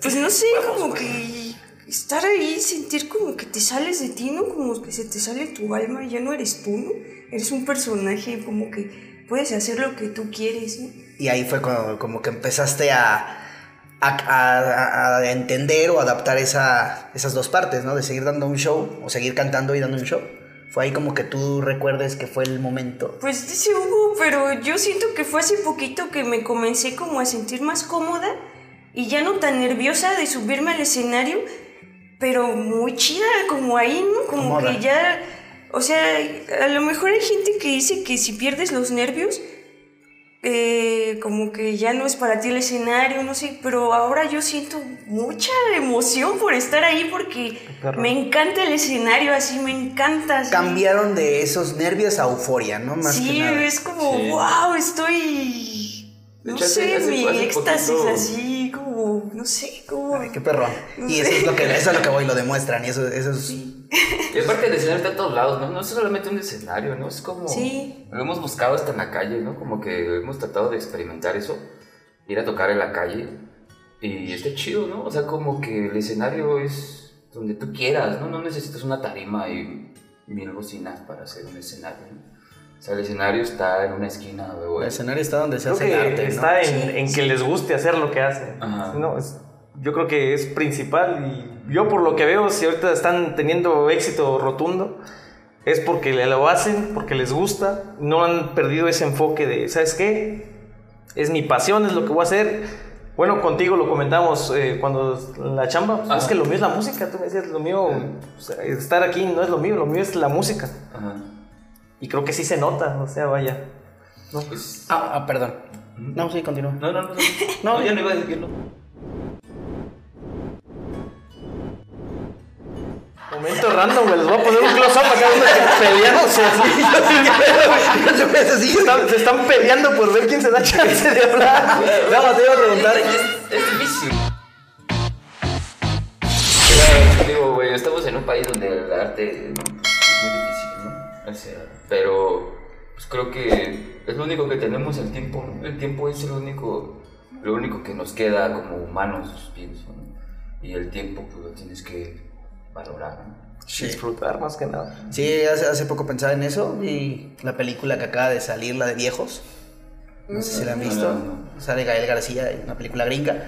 [0.00, 1.52] Pues no sé, como que
[1.88, 4.44] estar ahí, sentir como que te sales de ti, ¿no?
[4.48, 6.90] Como que se te sale tu alma y ya no eres tú, ¿no?
[7.32, 10.88] Eres un personaje, como que puedes hacer lo que tú quieres, ¿no?
[11.18, 13.38] Y ahí fue cuando como que empezaste a,
[14.00, 17.94] a, a- a entender o adaptar esa, esas dos partes, ¿no?
[17.96, 20.20] De seguir dando un show o seguir cantando y dando un show.
[20.70, 23.16] Fue ahí como que tú recuerdes que fue el momento.
[23.20, 27.24] Pues dice Hugo, pero yo siento que fue hace poquito que me comencé como a
[27.26, 28.28] sentir más cómoda
[28.94, 31.38] y ya no tan nerviosa de subirme al escenario,
[32.20, 34.26] pero muy chida, como ahí, ¿no?
[34.26, 35.20] Como que ya,
[35.72, 36.02] o sea,
[36.62, 39.40] a lo mejor hay gente que dice que si pierdes los nervios,
[40.42, 44.40] eh, como que ya no es para ti el escenario, no sé, pero ahora yo
[44.40, 47.58] siento mucha emoción por estar ahí porque
[47.98, 50.38] me encanta el escenario, así me encanta.
[50.40, 50.50] así.
[50.52, 52.94] Cambiaron de esos nervios a euforia, ¿no?
[52.96, 53.64] Más sí, que nada.
[53.64, 54.28] es como, Sí.
[54.30, 56.14] wow, estoy.
[56.44, 58.08] No sé, mi éxtasis poquito-
[58.70, 60.16] como, no sé, como.
[60.16, 60.70] Ay, qué perrón.
[61.08, 62.84] Y eso es lo que, eso es lo que voy, lo demuestran.
[62.84, 63.50] Y eso, eso es.
[63.50, 65.70] Y aparte el escenario está a todos lados, ¿no?
[65.70, 67.08] No es solamente un escenario, ¿no?
[67.08, 67.48] Es como...
[67.48, 68.06] Sí.
[68.10, 69.58] Lo hemos buscado hasta en la calle, ¿no?
[69.58, 71.58] Como que hemos tratado de experimentar eso.
[72.26, 73.28] Ir a tocar en la calle.
[74.00, 75.04] Y está chido, ¿no?
[75.04, 78.28] O sea, como que el escenario es donde tú quieras, ¿no?
[78.28, 79.92] No necesitas una tarima y
[80.26, 82.37] mil bocinas para hacer un escenario, ¿no?
[82.78, 85.64] O sea, el escenario está en una esquina, o El en- escenario está donde se
[85.64, 86.22] Creo hace que el arte.
[86.22, 86.28] ¿no?
[86.28, 88.56] está en, Sí, en que les guste hacer lo que hacen.
[88.62, 88.92] Ajá.
[88.96, 89.40] No, es-
[89.80, 93.90] yo creo que es principal y yo por lo que veo, si ahorita están teniendo
[93.90, 94.98] éxito rotundo,
[95.64, 100.56] es porque lo hacen, porque les gusta, no han perdido ese enfoque de, ¿sabes qué?
[101.14, 102.62] Es mi pasión, es lo que voy a hacer.
[103.16, 106.60] Bueno, contigo lo comentamos eh, cuando en la chamba, pues, es que lo mío es
[106.60, 109.74] la música, tú me decías, lo mío, o sea, estar aquí no es lo mío,
[109.76, 110.68] lo mío es la música.
[110.96, 111.14] Ajá.
[112.00, 113.64] Y creo que sí se nota, o sea, vaya.
[114.32, 114.86] No, Pues...
[114.88, 115.54] Ah, ah, perdón.
[115.96, 116.72] No, sí, continúa.
[116.72, 117.08] No, no, no.
[117.62, 118.48] No, No, ya no iba a decirlo.
[123.32, 124.18] Momento random, güey.
[124.18, 125.26] Les voy a poner un close-up acá.
[128.58, 131.80] Sí, Se están, se están peleando por ver quién se da chance de hablar.
[132.10, 132.96] No, te iba a preguntar.
[132.96, 134.12] Es, difícil.
[137.26, 141.30] Digo, güey, estamos en un país donde el arte es muy difícil, ¿no?
[141.30, 142.54] O sea, pero
[142.94, 145.66] pues creo que es lo único que tenemos el tiempo, ¿no?
[145.66, 147.00] El tiempo es lo único,
[147.42, 150.08] lo único que nos queda como humanos, pienso, ¿no?
[150.66, 152.20] Y el tiempo, pues lo tienes que
[152.74, 153.48] valorar, ¿no?
[153.66, 154.96] Disfrutar más que nada.
[155.10, 158.86] Sí, hace, hace poco pensaba en eso y la película que acaba de salir, la
[158.86, 159.42] de viejos.
[160.28, 161.12] No sé si la han No, visto.
[161.14, 161.18] no,
[161.54, 161.60] no.
[161.60, 163.46] Sale Gael García, una película gringa.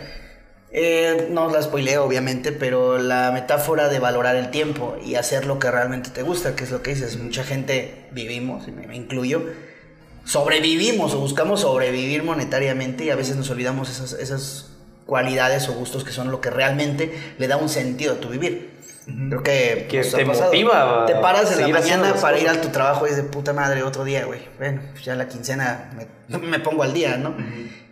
[0.72, 5.58] Eh, no la spoileo, obviamente, pero la metáfora de valorar el tiempo y hacer lo
[5.58, 7.18] que realmente te gusta, que es lo que dices.
[7.18, 9.42] Mucha gente vivimos, y me, incluyo,
[10.24, 14.70] sobrevivimos o buscamos sobrevivir monetariamente y a veces nos olvidamos esas, esas
[15.06, 18.70] cualidades o gustos que son lo que realmente le da un sentido a tu vivir.
[19.28, 23.08] Creo que, Que te motiva Te paras en la mañana para ir a tu trabajo
[23.08, 24.40] y es de puta madre otro día, güey.
[24.58, 25.90] Bueno, ya la quincena
[26.28, 27.34] me, me pongo al día, ¿no?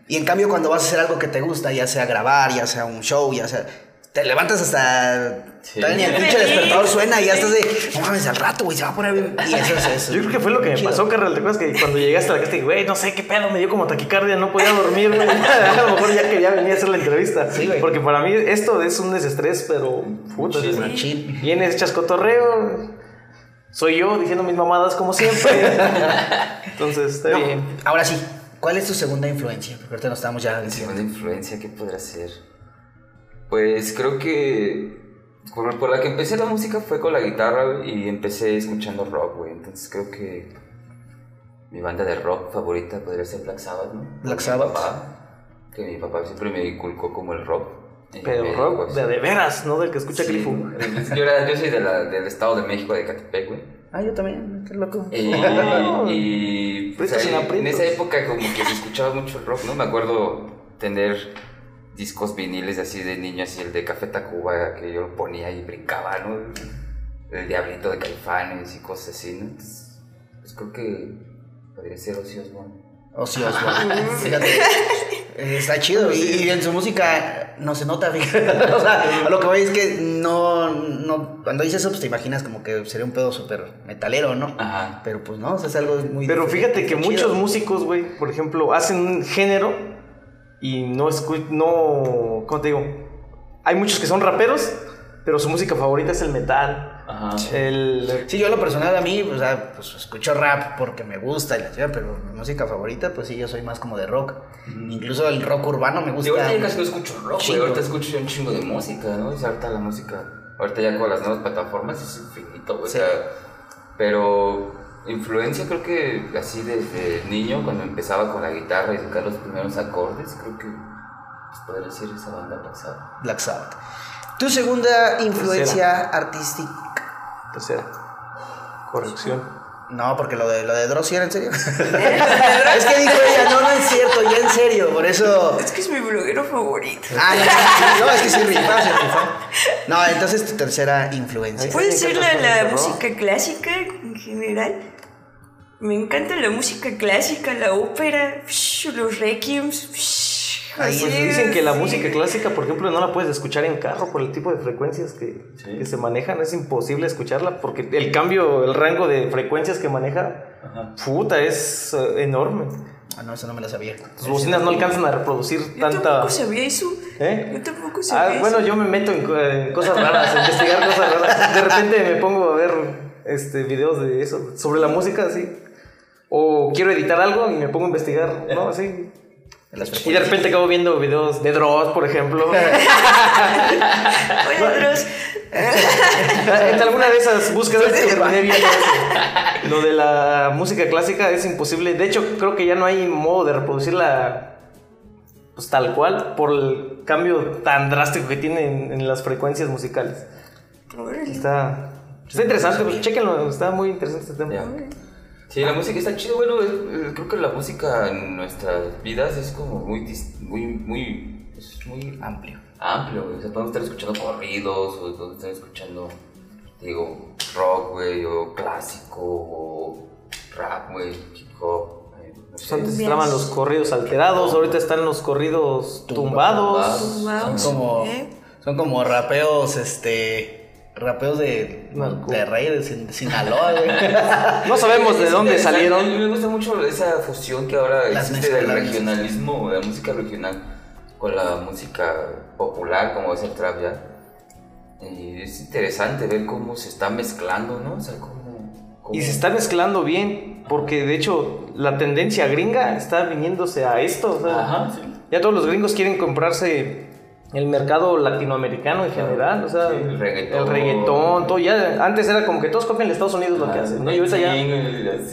[0.08, 2.66] Y en cambio cuando vas a hacer algo que te gusta, ya sea grabar, ya
[2.66, 3.66] sea un show, ya sea...
[4.12, 5.44] Te levantas hasta...
[5.60, 5.80] Sí.
[5.96, 7.60] ni el pinche despertador suena y ya estás de...
[7.94, 9.36] No mames, al rato, güey, se va a poner bien...
[9.46, 10.12] Y eso es eso.
[10.14, 10.88] Yo creo que fue lo que me Chido.
[10.90, 11.34] pasó, carnal.
[11.34, 13.58] ¿Te acuerdas que cuando llegaste a la casa, dije, güey, no sé qué pedo, me
[13.58, 15.28] dio como taquicardia, no podía dormir, güey.
[15.28, 17.52] A lo mejor ya quería venir a hacer la entrevista.
[17.52, 17.80] Sí, güey.
[17.80, 20.60] Porque para mí esto es un desestrés, pero puta.
[20.62, 21.38] Sí, es- machín.
[21.42, 22.96] Vienes, echas cotorreo.
[23.70, 25.50] Soy yo diciendo mis mamadas como siempre.
[26.64, 27.62] Entonces, está No, bien.
[27.84, 28.16] Ahora sí,
[28.60, 29.76] ¿cuál es tu segunda influencia?
[29.76, 30.92] Porque ahorita nos estamos ya diciendo.
[30.94, 32.30] Segunda influencia, ¿qué podrá ser?
[33.48, 34.98] Pues creo que
[35.54, 39.36] por, por la que empecé la música fue con la guitarra y empecé escuchando rock,
[39.38, 39.52] güey.
[39.52, 40.52] Entonces creo que
[41.70, 44.06] mi banda de rock favorita podría ser Black Sabbath, ¿no?
[44.22, 44.72] Black Mi Sabbath.
[44.72, 47.68] papá, que mi papá siempre me inculcó como el rock.
[48.12, 49.78] Me Pero rock de, de veras, ¿no?
[49.78, 50.56] Del que escucha Sí, Clifu.
[51.14, 53.77] yo, era- yo soy de la- del estado de México, de Catepec, güey.
[53.90, 55.06] Ah, yo también, qué loco.
[55.10, 55.16] Y,
[56.08, 59.74] y, pues, sin ahí, en esa época como que se escuchaba mucho el rock, ¿no?
[59.74, 60.46] Me acuerdo
[60.78, 61.16] tener
[61.96, 65.62] discos viniles así de niño, así el de Café Tacuba, que yo lo ponía y
[65.62, 66.38] brincaba, ¿no?
[67.30, 69.46] El Diablito de Caifanes y cosas así, ¿no?
[69.46, 70.00] Entonces,
[70.40, 71.14] pues creo que
[71.74, 72.74] podría ser Ozzy Osbourne.
[73.14, 74.06] Ozzy Osbourne.
[74.22, 74.46] Fíjate.
[75.38, 76.12] Está chido.
[76.12, 78.72] Y, y en su música no se nota, fíjate.
[78.74, 81.42] O sea, lo que voy es que no, no.
[81.44, 84.56] Cuando dices eso, pues te imaginas como que sería un pedo súper metalero, ¿no?
[84.58, 85.00] Ajá.
[85.04, 86.26] Pero pues no, o sea, es algo muy.
[86.26, 87.34] Pero fíjate que muchos chido.
[87.34, 89.72] músicos, güey, por ejemplo, hacen un género
[90.60, 92.84] y no escu- no, ¿cómo te digo?
[93.64, 94.72] Hay muchos que son raperos,
[95.28, 97.02] pero su música favorita es el metal.
[97.06, 97.36] Ajá.
[97.52, 101.58] El Sí, yo lo personal a mí, o sea, pues escucho rap porque me gusta
[101.58, 104.32] y la chica, pero mi música favorita, pues sí, yo soy más como de rock.
[104.68, 106.28] Incluso el rock urbano me gusta.
[106.28, 107.60] Yo ahorita ya casi no escucho rock, güey.
[107.60, 109.28] Ahorita escucho yo un chingo de música, ¿no?
[109.28, 110.24] O sea, ahorita la música,
[110.58, 112.90] ahorita ya con las nuevas plataformas es infinito, güey.
[112.90, 112.96] Sí.
[112.96, 113.08] O sea,
[113.98, 114.72] pero
[115.08, 119.76] influencia creo que así desde niño, cuando empezaba con la guitarra y sacar los primeros
[119.76, 123.18] acordes, creo que pues, podría ser esa banda pasada.
[123.22, 123.76] Black Sabbath.
[124.38, 126.70] Tu segunda influencia artística.
[127.52, 127.84] tercera.
[128.92, 129.58] Corrección.
[129.90, 131.50] No, porque lo de, lo de Dross sí era en serio.
[131.52, 135.58] es que dijo ella, no, no es cierto, ya en serio, por eso.
[135.58, 137.08] Es que es mi bloguero favorito.
[137.18, 139.28] Ah, no, no, no, es que sí rifa, rifa.
[139.88, 141.70] No, entonces tu tercera influencia.
[141.72, 144.74] Puede ser la, la música clásica en general.
[145.80, 149.88] Me encanta la música clásica, la ópera, psh, los requiems.
[150.78, 151.04] Psh, Ahí así.
[151.06, 154.20] es- Dicen que la música clásica, por ejemplo, no la puedes escuchar en carro por
[154.22, 156.40] el tipo de frecuencias que, que se manejan.
[156.40, 160.44] Es imposible escucharla porque el cambio, el rango de frecuencias que maneja,
[161.04, 162.64] puta, es eh, enorme.
[163.16, 163.96] Ah, no, eso no me lo sabía.
[164.16, 166.02] Tus bocinas no alcanzan a reproducir Yo tanta.
[166.02, 166.86] tampoco sabía eso.
[167.18, 167.50] ¿Eh?
[167.52, 168.66] Yo tampoco Ah, sabía bueno, eso.
[168.68, 169.28] yo me meto en,
[169.68, 171.54] en cosas raras, a investigar cosas raras.
[171.54, 172.70] De repente me pongo a ver
[173.24, 175.48] este videos de eso, sobre la música, así.
[176.28, 178.68] O quiero editar algo y me pongo a investigar, ¿no?
[178.68, 179.10] Así.
[179.72, 182.46] Y de repente acabo viendo videos de Dross, por ejemplo.
[182.50, 182.58] Oye,
[184.80, 185.06] Dross,
[185.52, 188.78] en alguna de esas búsquedas terminé viendo eso.
[189.68, 191.94] Lo de la música clásica es imposible.
[191.94, 194.54] De hecho, creo que ya no hay modo de reproducirla
[195.54, 200.26] pues, tal cual por el cambio tan drástico que tiene en, en las frecuencias musicales.
[201.26, 201.90] Está,
[202.26, 204.64] está interesante, pues chéquenlo, está muy interesante este tema.
[205.48, 206.36] Sí, la música está chido.
[206.36, 210.00] Bueno, eh, creo que la música en nuestras vidas es como muy,
[210.40, 212.58] muy, muy, es muy Amplio.
[212.78, 213.36] amplio, güey.
[213.36, 216.08] O sea, podemos estar escuchando corridos, o podemos estar escuchando,
[216.80, 220.06] digo, rock, güey, o clásico, o
[220.54, 222.12] rap, güey, hip hop.
[222.22, 227.14] eh, Pues antes estaban los corridos alterados, ahorita están los corridos tumbados.
[227.14, 228.28] Tumbados, Son como, ¿eh?
[228.62, 230.57] son como rapeos, este.
[230.98, 232.30] Rapeos de Narco.
[232.30, 233.88] de Rey de Sin- Sinaloa, güey.
[234.68, 236.08] No sabemos de dónde interesante, A salieron.
[236.12, 240.12] mí me gusta mucho esa fusión que ahora Las existe del regionalismo, de la música
[240.12, 240.62] regional,
[241.18, 242.14] con la música
[242.56, 244.02] popular, como es el trap ya.
[245.00, 247.94] Y es interesante ver cómo se está mezclando, ¿no?
[247.94, 248.72] O sea, cómo...
[249.02, 254.00] cómo- Y se está mezclando bien, porque de hecho la tendencia gringa está viniéndose a
[254.00, 254.38] esto.
[254.38, 255.00] o sea, Ajá, sí.
[255.30, 257.07] Ya todos los gringos quieren comprarse
[257.54, 260.58] el mercado latinoamericano en general, o sea, Sí, el reggaetón.
[260.58, 262.04] el reggaetón, todo ya.
[262.04, 264.12] Antes era como que todos copian de Estados Unidos lo que Ah, hacen, ¿no?
[264.12, 264.54] Y ahorita ya.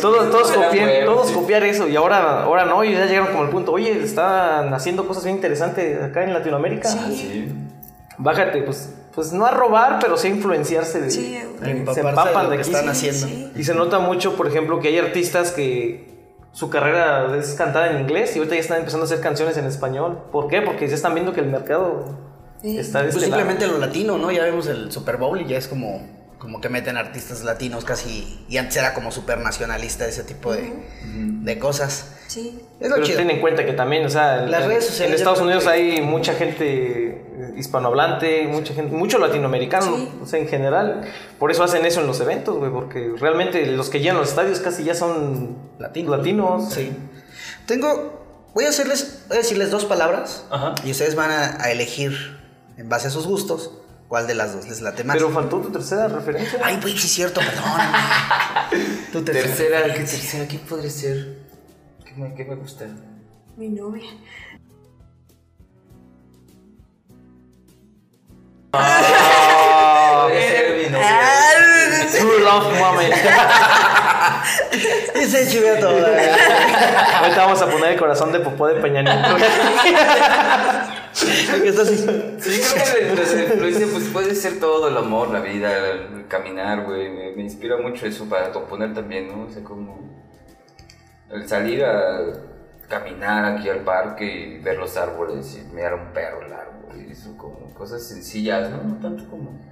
[0.00, 3.50] Todos, todos, copian, todos copiar eso y ahora, ahora no, y ya llegaron como al
[3.50, 6.88] punto, oye, están haciendo cosas bien interesantes acá en Latinoamérica.
[6.90, 7.52] Ah, sí.
[8.18, 12.08] Bájate, pues, pues no a robar, pero sí a influenciarse de, Sí, se empaparse de
[12.08, 12.70] empapan lo de que aquí.
[12.72, 13.08] están sí.
[13.08, 13.26] haciendo.
[13.28, 13.52] sí.
[13.60, 16.21] Y se nota mucho, por ejemplo, que hay artistas que
[16.52, 19.64] su carrera es cantada en inglés y ahorita ya están empezando a hacer canciones en
[19.66, 20.18] español.
[20.30, 20.60] ¿Por qué?
[20.62, 22.04] Porque ya están viendo que el mercado
[22.60, 22.78] Sí.
[22.78, 23.40] está de Pues este lado.
[23.42, 24.30] simplemente lo latino, ¿no?
[24.30, 26.00] Ya vemos el Super Bowl y ya es como,
[26.42, 28.44] como que meten artistas latinos casi.
[28.48, 30.72] Y antes era como super nacionalista ese tipo de,
[31.04, 32.16] de cosas.
[32.26, 32.60] Sí.
[32.80, 33.18] Es lo Pero chido.
[33.18, 34.52] ten en cuenta que también, o sea, en,
[35.12, 40.08] Estados Unidos que- hay mucha gente hispanohablante, mucha gente, mucho latinoamericano, Sí.
[40.20, 41.02] o sea, en general.
[41.38, 44.58] Por eso hacen eso en los eventos, güey, porque realmente los que llenan los estadios
[44.58, 46.16] casi ya son Latinos.
[46.18, 46.72] latinos.
[46.74, 46.90] Sí.
[47.66, 48.48] Tengo.
[48.52, 49.26] Voy a hacerles.
[49.28, 50.44] Voy a decirles dos palabras.
[50.50, 50.74] Ajá.
[50.84, 52.12] Y ustedes van a, a elegir
[52.78, 53.70] en base a sus gustos
[54.12, 55.16] cuál de las dos les late más.
[55.16, 56.60] Pero faltó tu tercera referencia.
[56.62, 57.64] Ay, güey, sí es cierto, perdón.
[59.10, 59.80] tu tercera.
[59.80, 60.46] Tercera, ¿qué tercera?
[60.46, 61.38] ¿Qué podría ser?
[62.04, 62.84] ¿Qué me, qué me gusta?
[63.56, 64.10] Mi novia.
[70.28, 71.08] Ser mi novia.
[71.08, 73.14] Ah, True Love Moment.
[75.14, 76.04] Y se chivea todo.
[76.04, 79.02] Ahorita vamos a poner el corazón de popó de Peña
[81.12, 86.84] Sí, creo que la influencia pues puede ser todo, el amor, la vida, el caminar,
[86.84, 87.10] güey.
[87.10, 89.44] Me, me inspira mucho eso para componer también, ¿no?
[89.44, 89.98] O sea, como
[91.30, 92.20] el salir a
[92.88, 97.36] caminar aquí al parque y ver los árboles y mirar un perro largo, y eso
[97.38, 98.82] como cosas sencillas, ¿no?
[98.82, 99.71] No tanto como...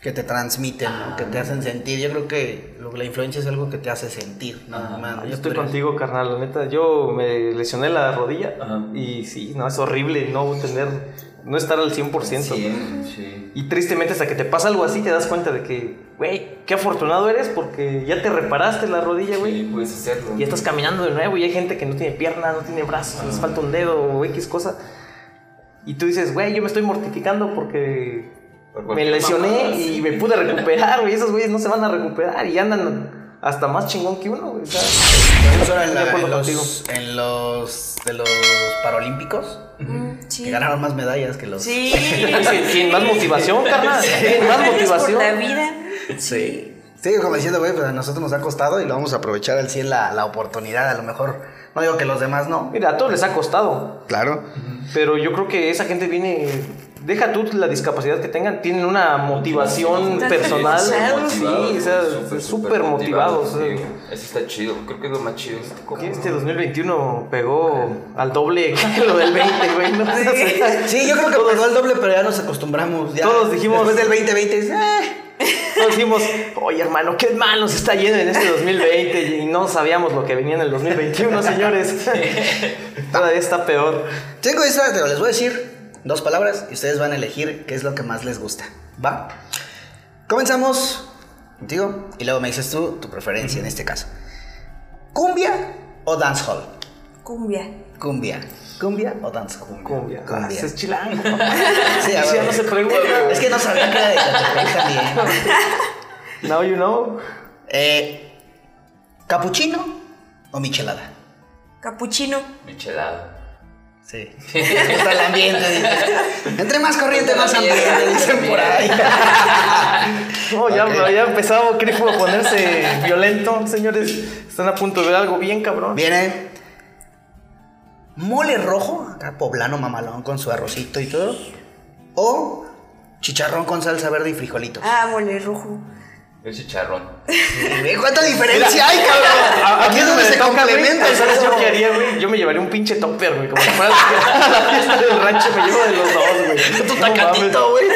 [0.00, 1.16] Que te transmiten, ¿no?
[1.16, 1.98] que te hacen sentir.
[1.98, 4.64] Yo creo que lo- la influencia es algo que te hace sentir.
[4.68, 5.24] nada más.
[5.26, 6.34] Yo estoy contigo, carnal.
[6.38, 8.82] La neta, yo me lesioné la rodilla Ajá.
[8.94, 10.86] y sí, no, es horrible no tener,
[11.44, 12.54] no estar al 100%.
[12.54, 12.72] Sí,
[13.16, 13.52] sí.
[13.54, 16.74] Y tristemente hasta que te pasa algo así te das cuenta de que, güey, qué
[16.74, 19.60] afortunado eres porque ya te reparaste la rodilla, güey.
[19.62, 20.36] Sí, puedes hacerlo.
[20.38, 23.24] Y estás caminando de nuevo y hay gente que no tiene pierna, no tiene brazos,
[23.24, 24.76] les falta un dedo o X cosa.
[25.86, 28.35] Y tú dices, güey, yo me estoy mortificando porque Por
[28.84, 30.00] me lesioné y sí.
[30.02, 31.14] me pude recuperar, güey.
[31.14, 34.64] Esos güeyes no se van a recuperar y andan hasta más chingón que uno, güey.
[34.64, 38.28] en, la- en los, en los de los
[38.82, 40.50] Paralímpicos mm, que sí.
[40.50, 41.92] ganaron más medallas que los Sí.
[42.50, 44.02] Sin, sin más motivación, carnal.
[44.02, 45.18] Sin más Por motivación.
[45.18, 45.70] la vida.
[46.18, 46.72] Sí.
[47.00, 49.58] Sí, como diciendo, güey, pues a nosotros nos ha costado y lo vamos a aprovechar
[49.58, 50.88] al 100 la, la oportunidad.
[50.88, 51.40] A lo mejor,
[51.74, 52.70] no digo que los demás no.
[52.72, 54.02] Mira, a todos les ha costado.
[54.08, 54.42] Claro.
[54.94, 56.48] Pero yo creo que esa gente viene
[57.06, 60.80] deja tú la discapacidad que tengan, tienen una motivación personal.
[61.28, 62.02] Sí, o sea,
[62.40, 63.54] súper motivados.
[63.54, 63.76] o sea.
[63.76, 63.82] sí.
[64.10, 64.74] Eso está chido.
[64.86, 65.58] Creo que es lo más chido.
[66.00, 69.92] Que Este 2021 pegó al doble que lo del 20, güey.
[69.92, 70.04] ¿no?
[70.86, 73.14] Sí, yo creo que pegó el doble, pero ya nos acostumbramos.
[73.14, 73.22] Ya.
[73.24, 74.72] Todos dijimos- Después del 2020, eh,
[75.76, 76.22] Todos dijimos,
[76.60, 80.34] oye hermano, qué mal nos está yendo en este 2020 y no sabíamos lo que
[80.34, 81.94] venía en el 2021, señores.
[83.12, 84.04] Todavía está peor.
[84.40, 85.75] Tengo esta, pero les voy a decir
[86.06, 88.64] dos palabras y ustedes van a elegir qué es lo que más les gusta.
[89.04, 89.28] ¿Va?
[90.28, 91.08] Comenzamos
[91.58, 94.06] contigo y luego me dices tú tu preferencia en este caso.
[95.12, 96.62] ¿Cumbia o dancehall?
[97.24, 97.68] Cumbia.
[97.98, 98.40] Cumbia.
[98.80, 99.82] ¿Cumbia o dancehall?
[99.82, 100.20] Cumbia.
[100.22, 100.56] Ah, Cumbia.
[100.56, 101.22] ese es chilango.
[102.04, 103.30] Sí, ya no se pregunta.
[103.30, 105.04] Es que no sabía que era de Catepec también.
[106.42, 107.18] Now you know.
[107.66, 108.32] Eh,
[109.26, 109.84] ¿Capuchino
[110.52, 111.10] o michelada?
[111.80, 112.38] Capuchino.
[112.64, 113.36] Michelada.
[114.06, 114.30] Sí.
[114.54, 115.68] Está el ambiente.
[115.68, 116.60] dice.
[116.62, 118.88] Entre más corriente, más ambiente, dicen por ahí.
[120.52, 121.10] No, ya, Ok.
[121.10, 124.10] ya Grifo a ponerse violento, señores.
[124.48, 125.96] Están a punto de ver algo bien cabrón.
[125.96, 126.48] Viene
[128.14, 131.36] mole rojo, acá poblano mamalón con su arrocito y todo.
[132.14, 132.64] O
[133.20, 134.84] chicharrón con salsa verde y frijolitos.
[134.86, 135.78] Ah, mole rojo.
[136.46, 137.02] El chicharrón.
[138.00, 139.82] ¿Cuánta diferencia hay, cabrón?
[139.82, 141.16] Aquí es donde se complementan.
[141.16, 142.20] ¿Sabes yo qué haría, güey?
[142.20, 143.48] Yo me llevaría un pinche topper, güey.
[143.48, 146.86] Como si fuera la fiesta del rancho, me llevo de los dos, güey.
[146.86, 147.86] Tu tacatito, güey.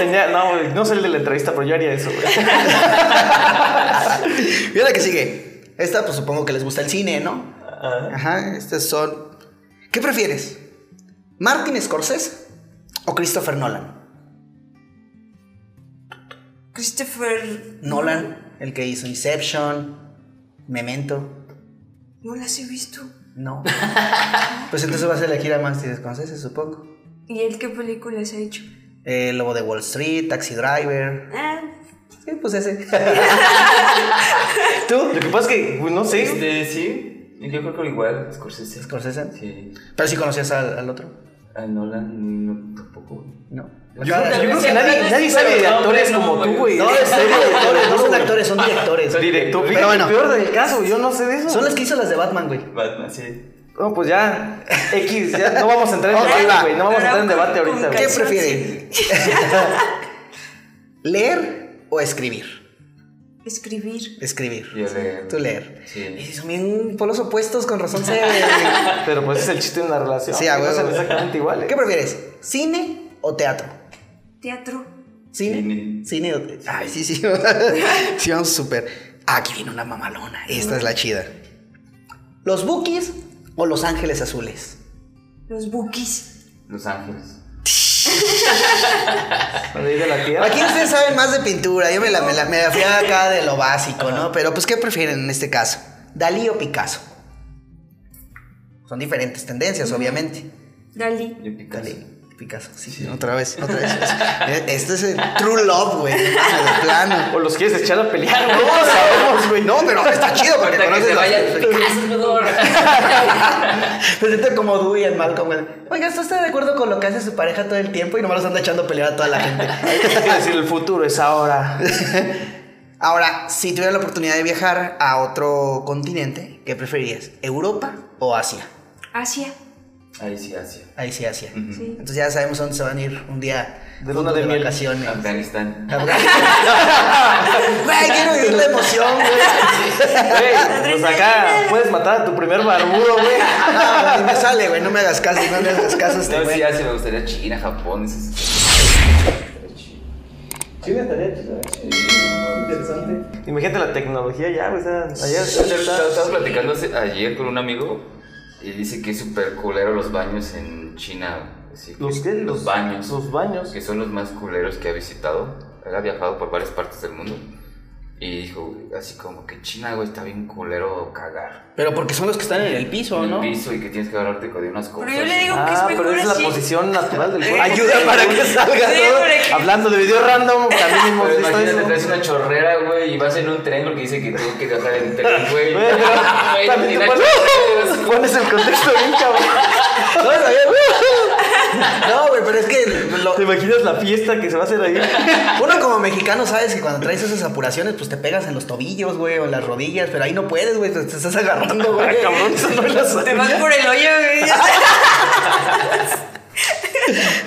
[0.00, 2.26] Tenía, no, güey, no sé el de la entrevista, pero yo haría eso, güey.
[4.74, 5.72] Mira la que sigue.
[5.78, 7.54] Esta, pues supongo que les gusta el cine, ¿no?
[8.12, 9.38] Ajá, estas son.
[9.92, 10.58] ¿Qué prefieres?
[11.38, 12.48] ¿Martin Scorsese
[13.04, 13.91] o Christopher Nolan?
[16.72, 17.78] Christopher.
[17.82, 19.98] Nolan, el que hizo Inception,
[20.68, 21.46] Memento.
[22.22, 23.02] No las he visto.
[23.34, 23.62] No.
[24.70, 26.86] Pues entonces vas a elegir a Martin Scorsese, supongo.
[27.28, 28.62] ¿Y él qué películas ha hecho?
[29.04, 31.28] El Lobo de Wall Street, Taxi Driver.
[31.34, 31.60] Ah,
[32.24, 32.74] Sí, pues ese.
[34.88, 35.10] ¿Tú?
[35.12, 36.22] Lo que pasa es que, güey, no sé.
[36.22, 37.36] Este, sí.
[37.40, 38.82] Yo creo que igual, Scorsese.
[38.82, 39.32] Scorsese.
[39.32, 39.74] Sí.
[39.96, 41.10] Pero si conocías al, al otro.
[41.54, 43.24] A Nolan, no, tampoco.
[43.50, 43.68] No.
[43.94, 46.78] Yo, yo creo que nadie, nadie sabe de actores como tú, güey.
[46.78, 49.20] No, en serio, actores, no son actores, son directores.
[49.20, 51.50] Director, Pero bueno, peor del caso, yo no sé de eso.
[51.50, 52.60] son las que hizo las de Batman, güey.
[52.72, 53.50] Batman, sí.
[53.78, 56.76] No, pues ya, X, ya no vamos a entrar en debate, güey.
[56.76, 57.90] No vamos a entrar en debate ahorita.
[57.90, 58.90] ¿Qué prefieren?
[61.02, 62.61] ¿Leer o escribir?
[63.44, 64.18] Escribir.
[64.20, 64.66] Escribir.
[64.74, 65.28] Yo leer.
[65.28, 65.84] Tú leer.
[65.86, 66.00] Sí.
[66.00, 68.20] Y son bien polos opuestos, con razón se...
[69.06, 70.36] Pero pues es el chiste de una relación.
[70.36, 71.66] Sí, a no son exactamente iguales.
[71.68, 72.18] ¿Qué prefieres?
[72.40, 73.68] ¿Cine o teatro?
[74.40, 74.84] Teatro.
[75.30, 75.56] ¿Cine?
[75.56, 76.04] Cine.
[76.04, 76.72] ¿Cine o teatro?
[76.72, 77.22] Ay, sí, sí.
[78.18, 79.20] sí, vamos súper.
[79.26, 80.44] Ah, aquí viene una mamalona.
[80.48, 81.24] Esta es la chida.
[82.44, 83.12] ¿Los Bookies
[83.56, 84.78] o Los Ángeles Azules?
[85.48, 86.46] Los bookies.
[86.68, 87.41] Los Ángeles.
[89.74, 90.46] La tierra.
[90.46, 91.90] Aquí ustedes saben más de pintura.
[91.92, 94.32] Yo me la, me la, me la fui acá de lo básico, ¿no?
[94.32, 95.78] Pero, pues, ¿qué prefieren en este caso?
[96.14, 97.00] ¿Dalí o Picasso?
[98.88, 100.50] Son diferentes tendencias, obviamente.
[100.94, 101.36] Dalí.
[101.42, 101.84] Yo Picasso.
[101.84, 102.11] Dalí.
[102.42, 103.92] Picasso, sí, otra vez, otra vez.
[104.66, 106.12] Este es el true love, güey.
[106.12, 106.36] De
[106.82, 107.14] plano.
[107.36, 108.56] O los quieres echar a pelear, güey.
[108.66, 109.62] No sabemos, güey.
[109.62, 112.40] No, pero está chido porque que conoces las- vaya Picasso.
[114.22, 115.60] Me siento como Dewey en Malcolm, güey.
[115.88, 118.22] Oiga, ¿usted está de acuerdo con lo que hace su pareja todo el tiempo y
[118.22, 119.68] nomás los anda echando a pelear a toda la gente?
[120.20, 121.78] Quiero decir, el futuro es ahora.
[122.98, 127.30] Ahora, si tuvieras la oportunidad de viajar a otro continente, ¿qué preferirías?
[127.42, 128.66] ¿Europa o Asia?
[129.12, 129.46] Asia.
[130.20, 130.82] Ahí sí, Asia.
[130.96, 131.50] Ahí sí, Asia.
[131.54, 131.86] Sí.
[131.98, 134.58] Entonces ya sabemos dónde se van a ir un día De luna de miel.
[134.58, 135.08] vacaciones.
[135.08, 135.88] Afganistán.
[137.84, 139.30] Güey, quiero vivir la emoción, güey.
[140.30, 143.38] Güey, pues acá puedes matar a tu primer barbudo, güey.
[143.74, 146.44] No, ni me sale, güey, no me hagas caso, no me hagas caso este No,
[146.44, 146.56] güey.
[146.56, 148.08] sí, Asia me gustaría China, Japón.
[148.08, 148.32] Sí,
[150.84, 151.60] estaría chido.
[152.62, 153.50] Interesante.
[153.50, 154.80] Imagínate la tecnología ya, güey.
[154.80, 158.00] o sea, Allá Estaba estaba platicando ayer con un amigo
[158.62, 161.50] y dice que es súper culero los baños en China.
[161.72, 162.32] Así que ¿Los qué?
[162.34, 163.08] Los baños.
[163.08, 163.70] Los baños.
[163.70, 165.54] Que son los más culeros que ha visitado.
[165.86, 167.34] Él ha viajado por varias partes del mundo.
[168.20, 171.72] Y dijo, así como que China, güey, está bien culero cagar.
[171.74, 173.40] Pero porque son los que están en el piso, En el ¿no?
[173.40, 175.10] piso y que tienes que agarrarte de unas cosas.
[175.12, 176.44] Pero yo le digo que es Ah, mejor pero es la así.
[176.44, 177.62] posición natural del cuerpo.
[177.64, 179.56] Ayuda para que salga, ¿no?
[179.56, 181.86] Hablando de video random, también hemos Pero visto imagínate, eso.
[181.88, 184.94] traes una chorrera, güey, y vas en un tren porque dice que tú que viajar
[184.94, 185.74] en tren, güey.
[185.74, 185.96] Pero
[188.06, 189.42] Pones, el contexto bien cabrón.
[190.16, 192.86] No, sabía- No, güey, pero es que
[193.24, 195.00] lo- ¿Te imaginas la fiesta que se va a hacer ahí?
[195.62, 199.16] uno como mexicano sabes que cuando traes esas apuraciones, pues te pegas en los tobillos,
[199.16, 202.20] güey, o en las rodillas, pero ahí no puedes, güey, te, estás agarrando, güey.
[202.22, 204.08] Cabrón, eso no lo Te vas por el hoyo,
[204.40, 204.50] güey.